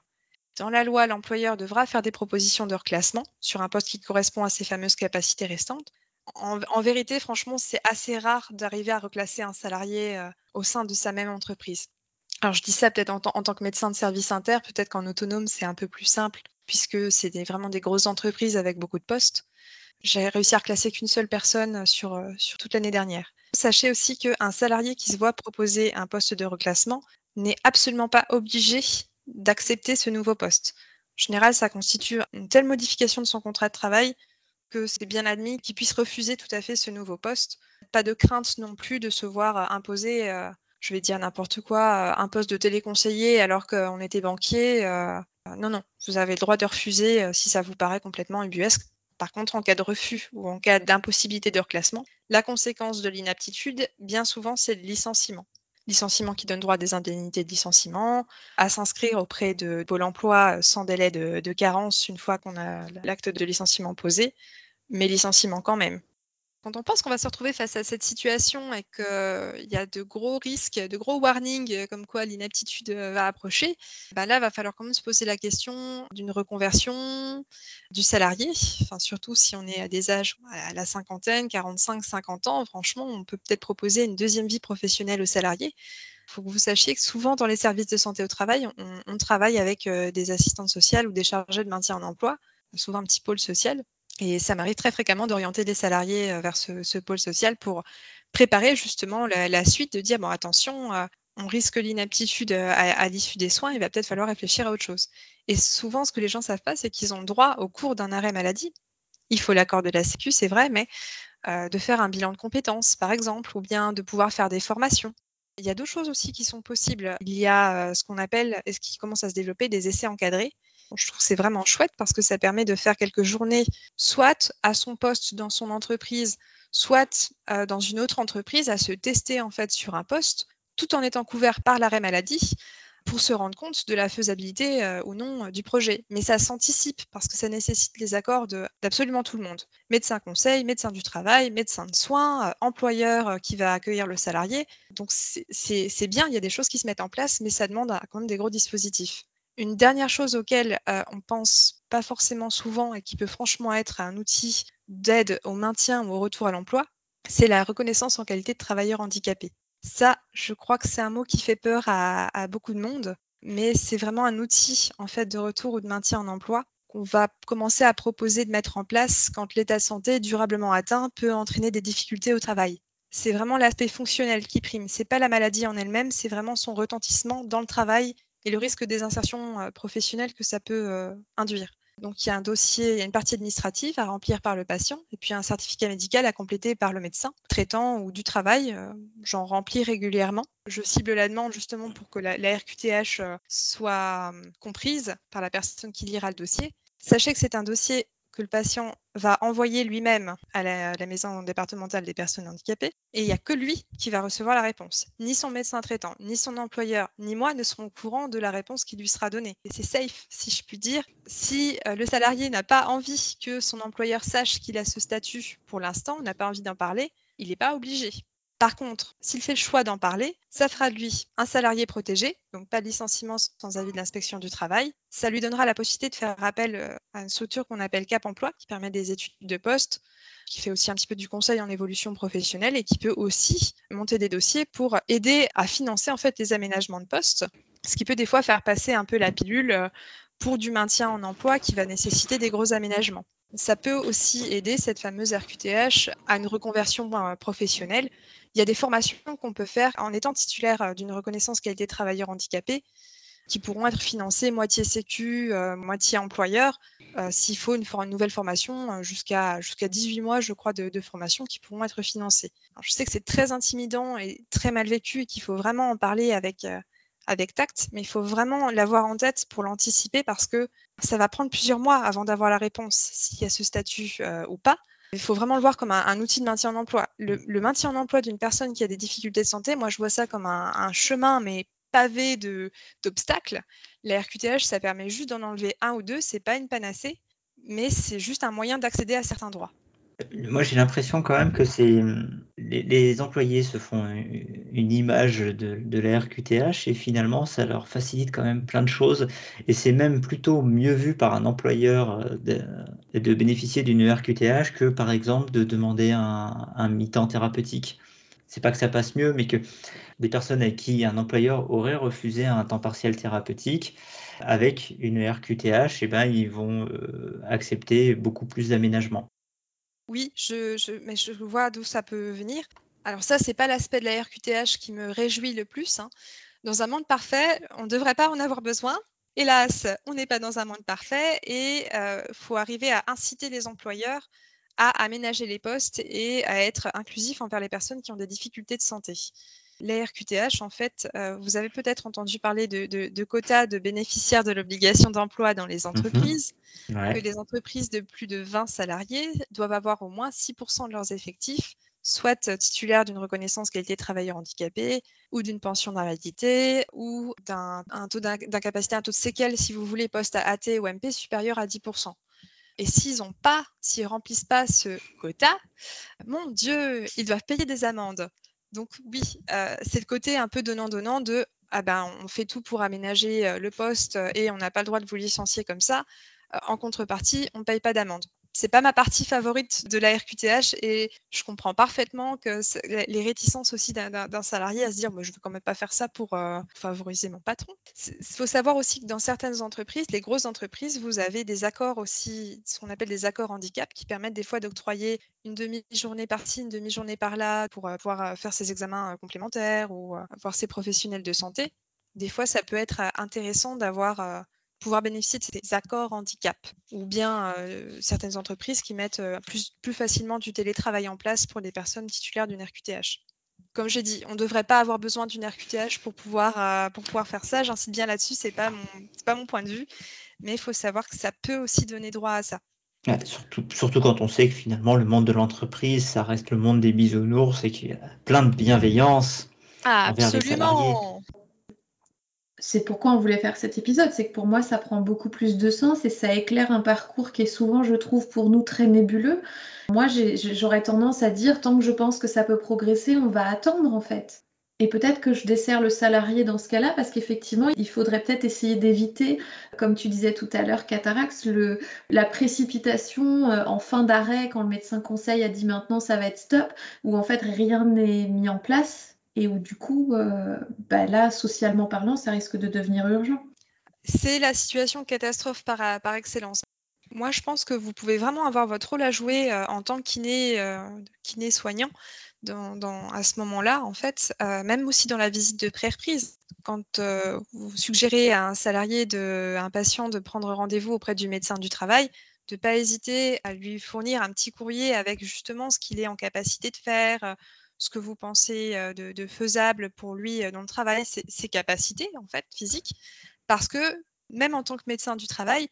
[0.57, 4.43] Dans la loi, l'employeur devra faire des propositions de reclassement sur un poste qui correspond
[4.43, 5.91] à ces fameuses capacités restantes.
[6.35, 10.93] En, vérité, franchement, c'est assez rare d'arriver à reclasser un salarié euh, au sein de
[10.93, 11.87] sa même entreprise.
[12.41, 15.47] Alors, je dis ça peut-être en, tant que médecin de service inter, peut-être qu'en autonome,
[15.47, 19.45] c'est un peu plus simple, puisque c'est vraiment des grosses entreprises avec beaucoup de postes.
[20.01, 23.33] J'ai réussi à reclasser qu'une seule personne sur, euh, sur toute l'année dernière.
[23.53, 27.01] Sachez aussi qu'un salarié qui se voit proposer un poste de reclassement
[27.35, 28.81] n'est absolument pas obligé
[29.25, 30.75] d'accepter ce nouveau poste.
[30.77, 34.15] En général, ça constitue une telle modification de son contrat de travail
[34.69, 37.57] que c'est bien admis qu'il puisse refuser tout à fait ce nouveau poste.
[37.91, 42.11] Pas de crainte non plus de se voir imposer, euh, je vais dire n'importe quoi,
[42.11, 44.83] euh, un poste de téléconseiller alors qu'on était banquier.
[45.57, 48.81] non, non, vous avez le droit de refuser si ça vous paraît complètement ubuesque.
[49.17, 53.09] Par contre, en cas de refus ou en cas d'impossibilité de reclassement, la conséquence de
[53.09, 55.45] l'inaptitude, bien souvent, c'est le licenciement.
[55.87, 58.27] Licenciement qui donne droit à des indemnités de licenciement,
[58.57, 62.85] à s'inscrire auprès de Pôle emploi sans délai de, de carence une fois qu'on a
[63.03, 64.35] l'acte de licenciement posé,
[64.89, 66.01] mais licenciement quand même.
[66.67, 69.85] Quand on pense qu'on va se retrouver face à cette situation et qu'il y a
[69.85, 73.77] de gros risques, de gros warnings euh, comme quoi l'inaptitude euh, va approcher,
[74.11, 77.45] bah là, va falloir quand même se poser la question d'une reconversion
[77.91, 78.51] du salarié.
[78.81, 83.05] Enfin, surtout si on est à des âges à la cinquantaine, 45, 50 ans, franchement,
[83.05, 85.67] on peut peut-être proposer une deuxième vie professionnelle au salarié.
[85.73, 88.67] Il faut que vous sachiez que souvent dans les services de santé au travail,
[89.07, 92.37] on, travaille avec euh, des assistantes sociales ou des chargés de maintien en emploi,
[92.75, 93.85] souvent un petit pôle social.
[94.19, 97.83] Et ça m'arrive très fréquemment d'orienter des salariés vers ce, pôle social pour
[98.31, 100.91] préparer justement la, suite, de dire, bon, attention,
[101.35, 105.09] on risque l'inaptitude à, l'issue des soins, il va peut-être falloir réfléchir à autre chose.
[105.47, 107.95] Et souvent, ce que les gens ne savent pas, c'est qu'ils ont droit au cours
[107.95, 108.73] d'un arrêt maladie.
[109.29, 110.87] Il faut l'accord de la Sécu, c'est vrai, mais
[111.45, 115.13] de faire un bilan de compétences, par exemple, ou bien de pouvoir faire des formations.
[115.59, 117.15] Il y a d'autres choses aussi qui sont possibles.
[117.21, 120.07] Il y a ce qu'on appelle, et ce qui commence à se développer, des essais
[120.07, 120.53] encadrés
[120.95, 124.73] je trouve c'est vraiment chouette parce que ça permet de faire quelques journées, soit à
[124.73, 126.37] son poste dans son entreprise,
[126.71, 127.31] soit
[127.67, 131.23] dans une autre entreprise à se tester en fait sur un poste tout en étant
[131.23, 132.55] couvert par l'arrêt maladie
[133.07, 136.05] pour se rendre compte de la faisabilité euh, ou non euh, du projet.
[136.09, 139.61] Mais ça s'anticipe parce que ça nécessite les accords d'absolument tout le monde.
[139.89, 144.67] Médecin conseil, médecin du travail, médecin de soins, euh, employeur qui va accueillir le salarié.
[144.91, 147.67] Donc c'est bien, il y a des choses qui se mettent en place, mais ça
[147.67, 149.23] demande quand même des gros dispositifs.
[149.57, 154.15] Une dernière chose auquel on pense pas forcément souvent et qui peut franchement être un
[154.17, 156.85] outil d'aide au maintien ou au retour à l'emploi,
[157.27, 159.51] c'est la reconnaissance en qualité de travailleur handicapé.
[159.81, 163.73] Ça, je crois que c'est un mot qui fait peur à, beaucoup de monde, mais
[163.73, 167.27] c'est vraiment un outil en fait de retour ou de maintien en emploi qu'on va
[167.45, 171.69] commencer à proposer de mettre en place quand l'état de santé durablement atteint peut entraîner
[171.71, 172.79] des difficultés au travail.
[173.09, 174.87] C'est vraiment l'aspect fonctionnel qui prime.
[174.87, 178.57] C'est pas la maladie en elle-même, c'est vraiment son retentissement dans le travail et le
[178.57, 181.71] risque des insertions euh, professionnelles que ça peut euh, induire.
[181.97, 184.55] Donc il y a un dossier, il y a une partie administrative à remplir par
[184.55, 188.23] le patient et puis un certificat médical à compléter par le médecin traitant ou du
[188.23, 188.71] travail.
[188.71, 190.45] Euh, j'en remplis régulièrement.
[190.67, 196.05] Je cible la demande justement pour que la, RQTH soit comprise par la personne qui
[196.05, 196.73] lira le dossier.
[196.99, 202.03] Sachez que c'est un dossier que le patient va envoyer lui-même à la, maison départementale
[202.03, 205.07] des personnes handicapées et il n'y a que lui qui va recevoir la réponse.
[205.19, 208.51] Ni son médecin traitant, ni son employeur, ni moi ne seront au courant de la
[208.51, 209.57] réponse qui lui sera donnée.
[209.63, 211.03] Et c'est safe, si je puis dire.
[211.25, 215.57] Si euh, le salarié n'a pas envie que son employeur sache qu'il a ce statut
[215.65, 218.11] pour l'instant, n'a pas envie d'en parler, il n'est pas obligé.
[218.59, 222.37] Par contre, s'il fait le choix d'en parler, ça fera de lui un salarié protégé,
[222.53, 224.93] donc pas de licenciement sans avis de l'inspection du travail.
[225.11, 228.25] Ça lui donnera la possibilité de faire appel euh, à une structure qu'on appelle Cap
[228.25, 230.01] Emploi, qui permet des études de poste,
[230.47, 233.73] qui fait aussi un petit peu du conseil en évolution professionnelle et qui peut aussi
[233.91, 237.45] monter des dossiers pour aider à financer en fait les aménagements de poste,
[237.85, 239.89] ce qui peut des fois faire passer un peu la pilule euh,
[240.39, 243.25] pour du maintien en emploi qui va nécessiter des gros aménagements.
[243.55, 248.09] Ça peut aussi aider cette fameuse RQTH à une reconversion professionnelle
[248.57, 251.85] il y a des formations qu'on peut faire en étant titulaire euh, d'une reconnaissance qualité
[251.85, 252.83] travailleur handicapé
[253.47, 256.79] qui pourront être financées moitié sécu, euh, moitié employeur,
[257.17, 261.59] euh, s'il faut une, nouvelle formation, jusqu'à jusqu'à 18 mois, je crois, de, formation qui
[261.59, 262.51] pourront être financées.
[262.81, 265.95] je sais que c'est très intimidant et très mal vécu et qu'il faut vraiment en
[265.95, 266.65] parler avec
[267.53, 270.67] tact, mais il faut vraiment l'avoir en tête pour l'anticiper parce que
[271.01, 274.57] ça va prendre plusieurs mois avant d'avoir la réponse s'il y a ce statut ou
[274.57, 274.77] pas.
[275.13, 277.07] Il faut vraiment le voir comme un, outil de maintien en emploi.
[277.17, 280.09] Le, maintien en emploi d'une personne qui a des difficultés de santé, moi je vois
[280.09, 282.37] ça comme un, chemin, mais pavé
[283.03, 283.61] d'obstacles.
[284.03, 287.19] La RQTH, ça permet juste d'en enlever un ou deux, c'est pas une panacée,
[287.63, 289.71] mais c'est juste un moyen d'accéder à certains droits.
[290.49, 292.01] Moi, j'ai l'impression quand même que c'est
[292.57, 294.03] les, employés se font
[294.71, 299.27] une image de, la RQTH et finalement, ça leur facilite quand même plein de choses.
[299.67, 302.59] Et c'est même plutôt mieux vu par un employeur euh,
[303.13, 307.99] de, bénéficier d'une RQTH que, par exemple, de demander un, mi-temps thérapeutique.
[308.47, 309.57] C'est pas que ça passe mieux, mais que
[310.19, 313.95] des personnes avec qui un employeur aurait refusé un temps partiel thérapeutique,
[314.39, 319.29] avec une RQTH, eh ben, ils vont euh, accepter beaucoup plus d'aménagements.
[320.07, 322.65] Oui, je, mais je vois d'où ça peut venir.
[323.03, 325.99] Alors ça, c'est pas l'aspect de la RQTH qui me réjouit le plus.
[325.99, 326.09] Hein.
[326.63, 328.97] Dans un monde parfait, on ne devrait pas en avoir besoin.
[329.35, 333.49] Hélas, on n'est pas dans un monde parfait et il euh, faut arriver à inciter
[333.49, 334.27] les employeurs
[334.77, 338.77] à aménager les postes et à être inclusifs envers les personnes qui ont des difficultés
[338.77, 339.13] de santé.
[339.79, 344.51] Les RQTH, en fait, euh, vous avez peut-être entendu parler de, quotas de bénéficiaires de
[344.51, 345.91] l'obligation d'emploi dans les mhm.
[345.91, 346.53] entreprises,
[346.87, 351.11] que les entreprises de plus de 20 salariés doivent avoir au moins 6% de leurs
[351.11, 358.19] effectifs, soit titulaires d'une reconnaissance qualité travailleur handicapé, ou d'une pension d'invalidité, ou d'un taux
[358.19, 361.67] d'incapacité, un taux de séquelles, si vous voulez, poste à AT ou MP supérieur à
[361.67, 362.13] 10%.
[362.79, 365.57] Et s'ils n'ont pas, s'ils remplissent pas ce quota,
[366.25, 368.29] mon Dieu, ils doivent payer des amendes.
[368.77, 372.61] Donc oui, euh, c'est le côté un peu donnant-donnant de ah ben on fait tout
[372.61, 375.81] pour aménager euh, le poste et on n'a pas le droit de vous licencier comme
[375.81, 376.05] ça.
[376.53, 378.23] Euh, en contrepartie, on ne paye pas d'amende
[378.57, 382.61] c'est pas ma partie favorite de la RQTH et je comprends parfaitement que
[383.07, 385.93] les réticences aussi d'un salarié à se dire moi je veux quand même pas faire
[385.93, 387.75] ça pour euh, favoriser mon patron.
[388.07, 391.99] Il faut savoir aussi que dans certaines entreprises, les grosses entreprises, vous avez des accords
[391.99, 396.61] aussi, ce qu'on appelle des accords handicap qui permettent des fois d'octroyer une demi-journée par-ci,
[396.61, 401.21] une demi-journée par-là pour euh, pouvoir euh, faire ses examens complémentaires ou voir ses professionnels
[401.21, 401.73] de santé.
[402.15, 404.45] Des fois, ça peut être intéressant d'avoir
[404.79, 406.57] pouvoir bénéficier de ces accords handicap
[406.91, 411.45] ou bien euh, certaines entreprises qui mettent euh, plus, plus facilement du télétravail en place
[411.45, 413.23] pour les personnes titulaires d'une RQTH.
[413.73, 417.03] Comme j'ai dit, on ne devrait pas avoir besoin d'une RQTH pour pouvoir, euh, pour
[417.03, 417.63] pouvoir faire ça.
[417.63, 418.85] J'insiste bien là-dessus, ce n'est pas, mon,
[419.25, 419.87] pas mon point de vue,
[420.39, 422.59] mais il faut savoir que ça peut aussi donner droit à ça.
[423.23, 426.81] surtout, surtout quand on sait que finalement le monde de l'entreprise, ça reste le monde
[426.81, 429.49] des bisounours et qu'il y a plein de bienveillance
[429.83, 430.93] ah, salariés.
[432.69, 435.55] C'est pourquoi on voulait faire cet épisode, c'est que pour moi ça prend beaucoup plus
[435.55, 438.87] de sens et ça éclaire un parcours qui est souvent, je trouve, pour nous très
[438.87, 439.41] nébuleux.
[439.87, 443.47] Moi, j'aurais tendance à dire, tant que je pense que ça peut progresser, on va
[443.47, 444.43] attendre en fait.
[444.79, 448.43] Et peut-être que je desserre le salarié dans ce cas-là, parce qu'effectivement, il faudrait peut-être
[448.43, 449.39] essayer d'éviter,
[449.77, 451.47] comme tu disais tout à l'heure, Catarax,
[452.09, 456.27] la précipitation euh, en fin d'arrêt quand le médecin conseil a dit maintenant ça va
[456.27, 456.73] être stop,
[457.05, 460.57] où en fait rien n'est mis en place et où du coup, euh,
[460.89, 463.41] bah là, socialement parlant, ça risque de devenir urgent.
[464.03, 466.63] C'est la situation catastrophe par, par excellence.
[467.11, 469.97] Moi, je pense que vous pouvez vraiment avoir votre rôle à jouer euh, en tant
[469.97, 470.57] que kiné,
[471.23, 471.89] kiné soignant
[472.51, 477.39] à ce moment-là, en fait, euh, même aussi dans la visite de pré-reprise, quand euh,
[477.53, 481.69] vous suggérez à un salarié, à un patient de prendre rendez-vous auprès du médecin du
[481.69, 482.09] travail,
[482.49, 486.07] de ne pas hésiter à lui fournir un petit courrier avec justement ce qu'il est
[486.07, 487.35] en capacité de faire, euh,
[487.77, 492.45] ce que vous pensez de, faisable pour lui dans le travail, ses, capacités en fait
[492.53, 492.93] physiques,
[493.47, 495.69] parce que même en tant que médecin du travail,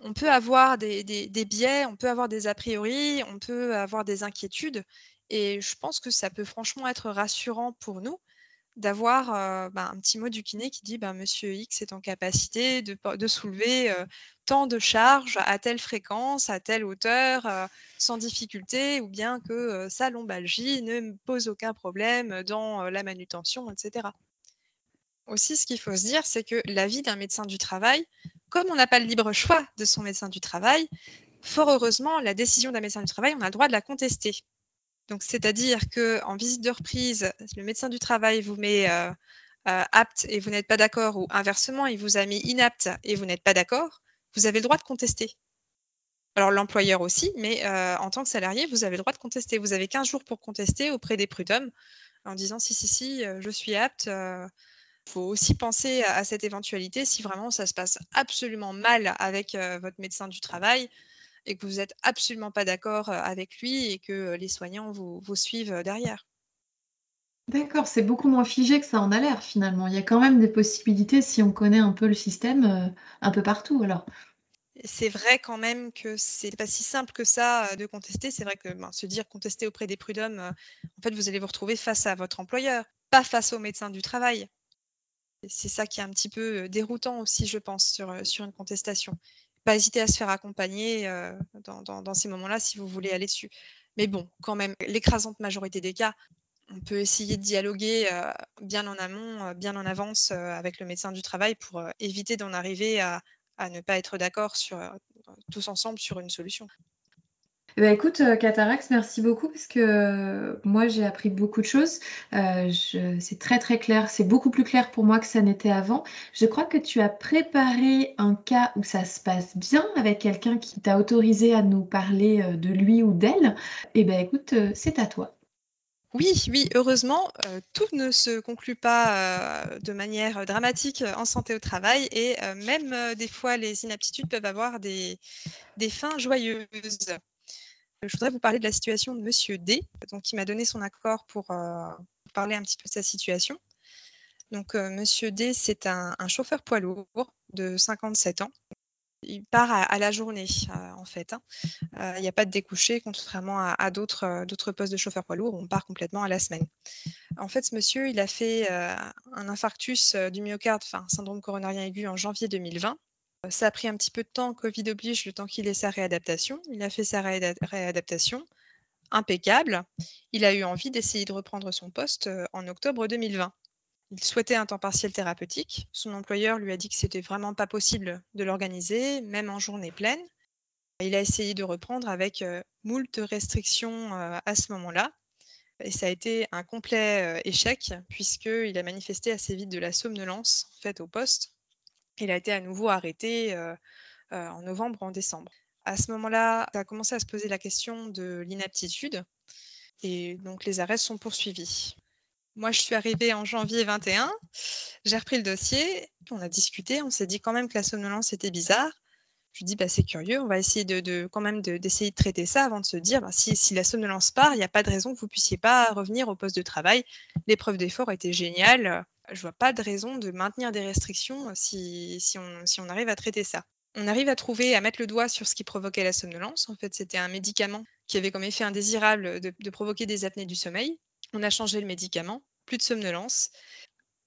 [0.00, 4.04] on peut avoir des, des, biais, on peut avoir des a priori, on peut avoir
[4.04, 4.84] des inquiétudes.
[5.30, 8.18] Et je pense que ça peut franchement être rassurant pour nous
[8.76, 12.00] d'avoir euh, bah, un petit mot du kiné qui dit bah, Monsieur X est en
[12.00, 14.04] capacité de, soulever euh,
[14.44, 17.66] tant de charges à telle fréquence, à telle hauteur, euh,
[17.98, 24.08] sans difficulté, ou bien que sa lombalgie ne pose aucun problème dans la manutention, etc.
[25.26, 28.06] Aussi, ce qu'il faut se dire, c'est que l'avis d'un médecin du travail,
[28.48, 30.88] comme on n'a pas le libre choix de son médecin du travail,
[31.40, 34.36] fort heureusement, la décision d'un médecin du travail, on a le droit de la contester.
[35.08, 39.10] Donc, c'est-à-dire qu'en visite de reprise, le médecin du travail vous met euh,
[39.68, 43.14] euh, apte et vous n'êtes pas d'accord, ou inversement, il vous a mis inapte et
[43.14, 44.02] vous n'êtes pas d'accord,
[44.34, 45.36] vous avez le droit de contester.
[46.34, 49.58] Alors, l'employeur aussi, mais euh, en tant que salarié, vous avez le droit de contester.
[49.58, 51.70] Vous avez 15 jours pour contester auprès des prud'hommes
[52.24, 54.06] en disant si, si, si, je suis apte.
[54.06, 59.54] Il faut aussi penser à, cette éventualité si vraiment ça se passe absolument mal avec
[59.54, 60.90] votre médecin du travail
[61.46, 64.92] et que vous n'êtes absolument pas d'accord euh, avec lui et que euh, les soignants
[64.92, 66.26] vous, suivent euh, derrière.
[67.48, 69.86] D'accord, c'est beaucoup moins figé que ça en a l'air finalement.
[69.86, 73.30] Il y a quand même des possibilités si on connaît un peu le système un
[73.30, 74.04] peu partout alors.
[74.82, 78.32] C'est vrai quand même que c'est pas si simple que ça de contester.
[78.32, 81.46] C'est vrai que ben, se dire contester auprès des prud'hommes, en fait, vous allez vous
[81.46, 84.48] retrouver face à votre employeur, pas face au médecin du travail.
[85.48, 89.16] C'est ça qui est un petit peu déroutant aussi, je pense, sur, sur une contestation
[89.66, 91.32] pas hésiter à se faire accompagner euh,
[91.64, 93.50] dans, ces moments-là si vous voulez aller dessus.
[93.96, 96.14] Mais bon, quand même, l'écrasante majorité des cas,
[96.70, 100.86] on peut essayer de dialoguer euh, bien en amont, euh, bien en avance avec le
[100.86, 103.20] médecin du travail pour éviter d'en arriver à,
[103.68, 104.54] ne pas être d'accord
[105.50, 106.68] tous ensemble sur une solution.
[107.78, 111.66] Eh ben, écoute, euh, Catarax, merci beaucoup parce que euh, moi j'ai appris beaucoup de
[111.66, 112.00] choses.
[112.32, 112.70] Euh,
[113.20, 116.02] c'est très très clair, c'est beaucoup plus clair pour moi que ça n'était avant.
[116.32, 120.56] Je crois que tu as préparé un cas où ça se passe bien avec quelqu'un
[120.56, 123.54] qui t'a autorisé à nous parler de lui ou d'elle.
[123.94, 125.36] Eh bien écoute, c'est à toi.
[126.14, 127.30] Oui, oui, heureusement,
[127.74, 133.28] tout ne se conclut pas de manière dramatique en santé au travail et même des
[133.28, 135.18] fois les inaptitudes peuvent avoir des
[135.90, 137.18] fins joyeuses.
[138.08, 140.80] Je voudrais vous parler de la situation de Monsieur D, donc qui m'a donné son
[140.80, 141.88] accord pour euh,
[142.34, 143.58] parler un petit peu de sa situation.
[144.52, 148.52] Donc euh, Monsieur D, c'est un, chauffeur poids lourd de 57 ans.
[149.22, 151.32] Il part à, la journée, euh, en fait.
[151.32, 151.40] Hein.
[152.16, 155.66] Il n'y a pas de découché, contrairement à, d'autres postes de chauffeur poids lourd, on
[155.66, 156.66] part complètement à la semaine.
[157.38, 162.06] En fait, ce monsieur, il a fait un infarctus du myocarde, enfin, syndrome coronarien aigu
[162.06, 162.96] en janvier 2020.
[163.50, 165.90] Ça a pris un petit peu de temps, Covid oblige, le temps qu'il ait sa
[165.90, 166.60] réadaptation.
[166.70, 168.46] Il a fait sa réadaptation
[169.10, 169.84] impeccable.
[170.32, 173.52] Il a eu envie d'essayer de reprendre son poste euh, en octobre 2020.
[174.12, 175.88] Il souhaitait un temps partiel thérapeutique.
[175.92, 179.90] Son employeur lui a dit que c'était vraiment pas possible de l'organiser, même en journée
[179.90, 180.20] pleine.
[181.00, 185.12] Il a essayé de reprendre avec euh, moult restrictions euh, à ce moment-là.
[185.80, 190.70] Et ça a été un complet échec, puisqu'il a manifesté assez vite de la somnolence
[190.80, 191.55] faite au poste.
[192.18, 193.74] Il a été à nouveau arrêté euh,
[194.32, 195.52] euh, en novembre en décembre.
[195.84, 199.24] À ce moment-là, ça a commencé à se poser la question de l'inaptitude
[200.02, 201.94] et donc les arrêts sont poursuivis.
[202.56, 204.32] Moi, je suis arrivée en janvier 21,
[205.04, 208.32] j'ai repris le dossier, on a discuté, on s'est dit quand même que la somnolence
[208.32, 208.90] était bizarre.
[209.52, 212.64] Je dis, bah, c'est curieux, on va essayer de, quand même d'essayer de, traiter ça
[212.64, 214.90] avant de se dire, bah, si, si, la somnolence part, il n'y a pas de
[214.90, 217.04] raison que vous puissiez pas revenir au poste de travail.
[217.46, 222.38] L'épreuve d'effort était géniale, je vois pas de raison de maintenir des restrictions euh, si,
[222.38, 223.62] on, arrive à traiter ça.
[223.94, 226.68] on arrive à trouver, à mettre le doigt sur ce qui provoquait la somnolence.
[226.68, 230.56] En fait, c'était un médicament qui avait comme effet indésirable de, provoquer des apnées du
[230.56, 230.98] sommeil.
[231.32, 233.50] On a changé le médicament, plus de somnolence.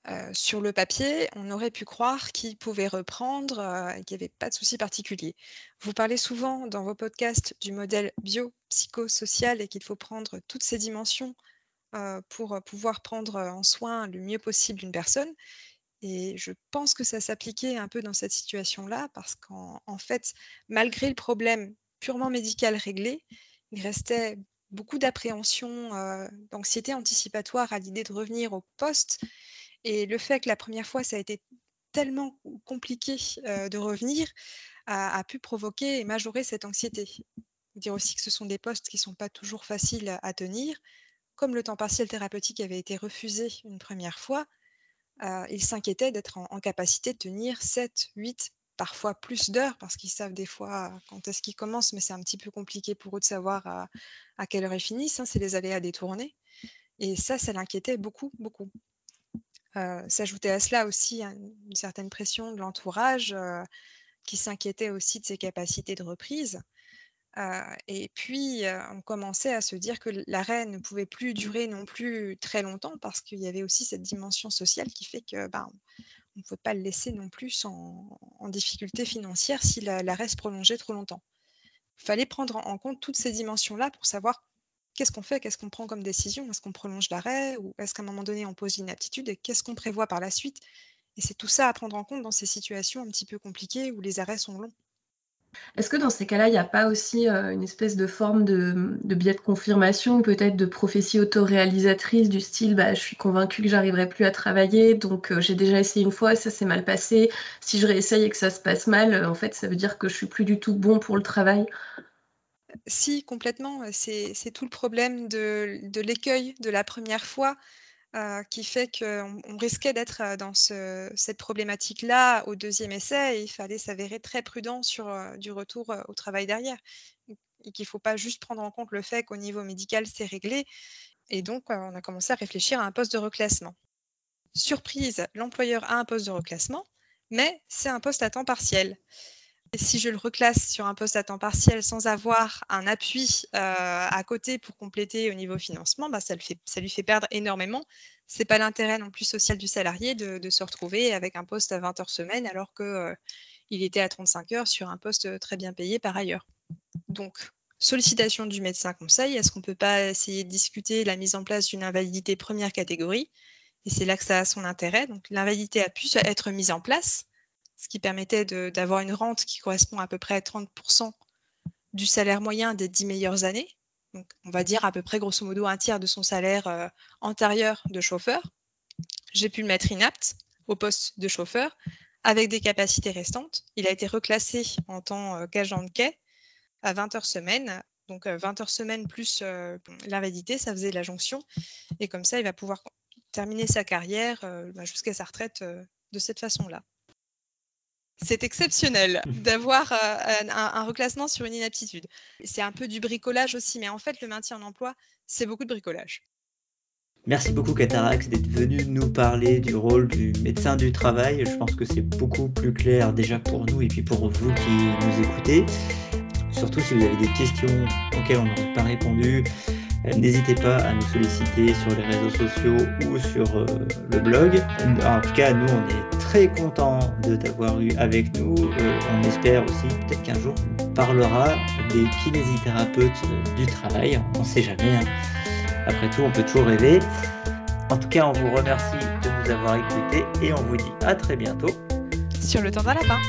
[0.08, 4.24] Euh, sur le papier, on aurait pu croire qu'il pouvait reprendre euh, et qu'il n'y
[4.24, 5.36] avait pas de souci particulier.
[5.82, 10.78] Vous parlez souvent dans vos podcasts du modèle biopsychosocial et qu'il faut prendre toutes ces
[10.78, 11.36] dimensions
[12.30, 15.34] pour pouvoir prendre en soin le mieux possible une personne.
[16.02, 20.34] Et je pense que ça s'appliquait un peu dans cette situation-là parce qu'en fait,
[20.70, 23.24] malgré le problème purement médical réglé,
[23.72, 24.38] il restait
[24.72, 25.90] beaucoup d'appréhension,
[26.52, 29.20] d'anxiété anticipatoire à l'idée de revenir au poste
[29.84, 31.42] et le fait que la première fois, ça a été
[31.92, 34.28] tellement compliqué de revenir,
[34.86, 37.06] a, pu provoquer et majorer cette anxiété.
[37.76, 40.78] Dire aussi que ce sont des postes qui ne sont pas toujours faciles à, tenir.
[41.40, 44.46] Comme le temps partiel thérapeutique avait été refusé une première fois,
[45.50, 50.34] ils s'inquiétaient d'être en, capacité de tenir 7, 8, parfois plus d'heures, parce qu'ils savent
[50.34, 53.26] des fois quand est-ce qu'ils commencent, mais c'est un petit peu compliqué pour eux de
[53.26, 53.66] savoir
[54.38, 55.22] à, quelle heure ils finissent.
[55.22, 56.36] Hein, c'est les aléas des tournées.
[57.00, 58.70] Et ça, ça l'inquiétait beaucoup, beaucoup.
[59.78, 63.64] Euh, s'ajoutait à cela aussi une certaine pression de l'entourage euh,
[64.26, 66.60] qui s'inquiétait aussi de ses capacités de reprise.
[67.38, 71.86] Euh, et puis, on commençait à se dire que l'arrêt ne pouvait plus durer non
[71.86, 75.68] plus très longtemps parce qu'il y avait aussi cette dimension sociale qui fait que ben,
[76.36, 80.78] on ne pouvait pas le laisser non plus en, difficulté financière si l'arrêt se prolongeait
[80.78, 81.22] trop longtemps.
[82.00, 84.44] Il fallait prendre en compte toutes ces dimensions-là pour savoir
[84.96, 88.02] qu'est-ce qu'on fait, qu'est-ce qu'on prend comme décision Est-ce qu'on prolonge l'arrêt ou est-ce qu'à
[88.02, 90.60] un moment donné on pose l'inaptitude et qu'est-ce qu'on prévoit par la suite?
[91.18, 93.92] Et c'est tout ça à prendre en compte dans ces situations un petit peu compliquées
[93.92, 94.74] où les arrêts sont longs.
[95.78, 98.44] Est-ce que dans ces cas-là, il n'y a pas aussi euh, une espèce de forme
[98.44, 98.74] de,
[99.04, 104.08] biais de confirmation, peut-être de prophétie autoréalisatrice du style bah, je suis convaincue que j'arriverai
[104.08, 107.32] plus à travailler, donc euh, j'ai déjà essayé une fois ça s'est mal passé.
[107.62, 109.98] Si je réessaye et que ça se passe mal, euh, en fait, ça veut dire
[109.98, 111.66] que je suis plus du tout bon pour le travail.
[112.88, 113.82] Si, complètement.
[113.92, 117.56] C'est tout le problème de, l'écueil de la première fois
[118.16, 123.48] euh, qui fait qu'on risquait d'être euh, dans cette problématique-là au deuxième essai et il
[123.48, 126.78] fallait s'avérer très prudent sur euh, du retour au travail derrière.
[127.28, 130.66] Et ne faut pas juste prendre en compte le fait qu'au niveau médical, c'est réglé.
[131.30, 133.76] Et donc, on a commencé à réfléchir à un poste de reclassement.
[134.56, 136.86] Surprise, l'employeur a un poste de reclassement,
[137.30, 138.98] mais c'est un poste à temps partiel
[139.78, 144.08] si je le reclasse sur un poste à temps partiel sans avoir un appui euh,
[144.10, 147.84] à côté pour compléter au niveau financement, bah, ça, lui fait perdre énormément.
[148.28, 151.72] Ce n'est pas l'intérêt non plus social du salarié de, se retrouver avec un poste
[151.72, 153.16] à 20 heures semaine alors qu'il euh,
[153.72, 156.48] était à 35 heures sur un poste très bien payé par ailleurs.
[157.08, 161.36] Donc, sollicitation du médecin conseil, est-ce qu'on ne peut pas essayer de discuter la mise
[161.36, 163.30] en place d'une invalidité première catégorie?
[163.86, 165.08] Et c'est là que ça a son intérêt.
[165.08, 167.29] Donc, l'invalidité a pu être mise en place
[167.80, 171.14] ce qui permettait d'avoir une rente qui correspond à peu près à 30%
[171.94, 173.70] du salaire moyen des 10 meilleures années.
[174.14, 176.88] Donc, on va dire à peu près grosso modo un tiers de son salaire euh,
[177.22, 178.42] antérieur de chauffeur.
[179.34, 180.36] J'ai pu le mettre inapte
[180.68, 181.78] au poste de chauffeur
[182.24, 183.64] avec des capacités restantes.
[183.78, 186.18] Il a été reclassé en tant euh, qu'agent de quai
[186.82, 187.82] à 20 heures semaine.
[188.10, 189.42] Donc 20 euh, heures semaine plus
[190.06, 191.42] l'invalidité, ça faisait la jonction.
[192.02, 192.84] Et comme ça, il va pouvoir
[193.32, 194.44] terminer sa carrière
[194.84, 196.84] jusqu'à sa retraite de cette façon-là.
[198.22, 202.06] C'est exceptionnel d'avoir euh, un, reclassement sur une inaptitude.
[202.44, 204.94] C'est un peu du bricolage aussi, mais en fait, le maintien en emploi,
[205.26, 206.22] c'est beaucoup de bricolage.
[207.26, 211.44] Merci beaucoup Catarax d'être venu nous parler du rôle du médecin du travail.
[211.46, 214.72] Je pense que c'est beaucoup plus clair déjà pour nous et puis pour vous qui
[214.72, 215.66] nous écoutez.
[216.52, 217.86] Surtout si vous avez des questions
[218.18, 219.44] auxquelles on n'aurait pas répondu,
[220.06, 222.78] n'hésitez pas à nous solliciter sur les réseaux sociaux
[223.08, 223.66] ou sur euh,
[224.12, 224.62] le blog.
[225.06, 228.56] En tout cas, nous, on est très contents de t'avoir eu avec nous.
[228.58, 231.48] Euh, on espère aussi peut-être qu'un jour on parlera
[231.90, 233.22] des kinésithérapeutes
[233.58, 234.20] du travail.
[234.36, 234.96] On ne sait jamais.
[234.96, 235.06] Hein.
[235.88, 237.00] Après tout, on peut toujours rêver.
[237.90, 241.16] En tout cas, on vous remercie de nous avoir écoutés et on vous dit à
[241.16, 241.72] très bientôt
[242.40, 243.20] sur le temps d'un lapin.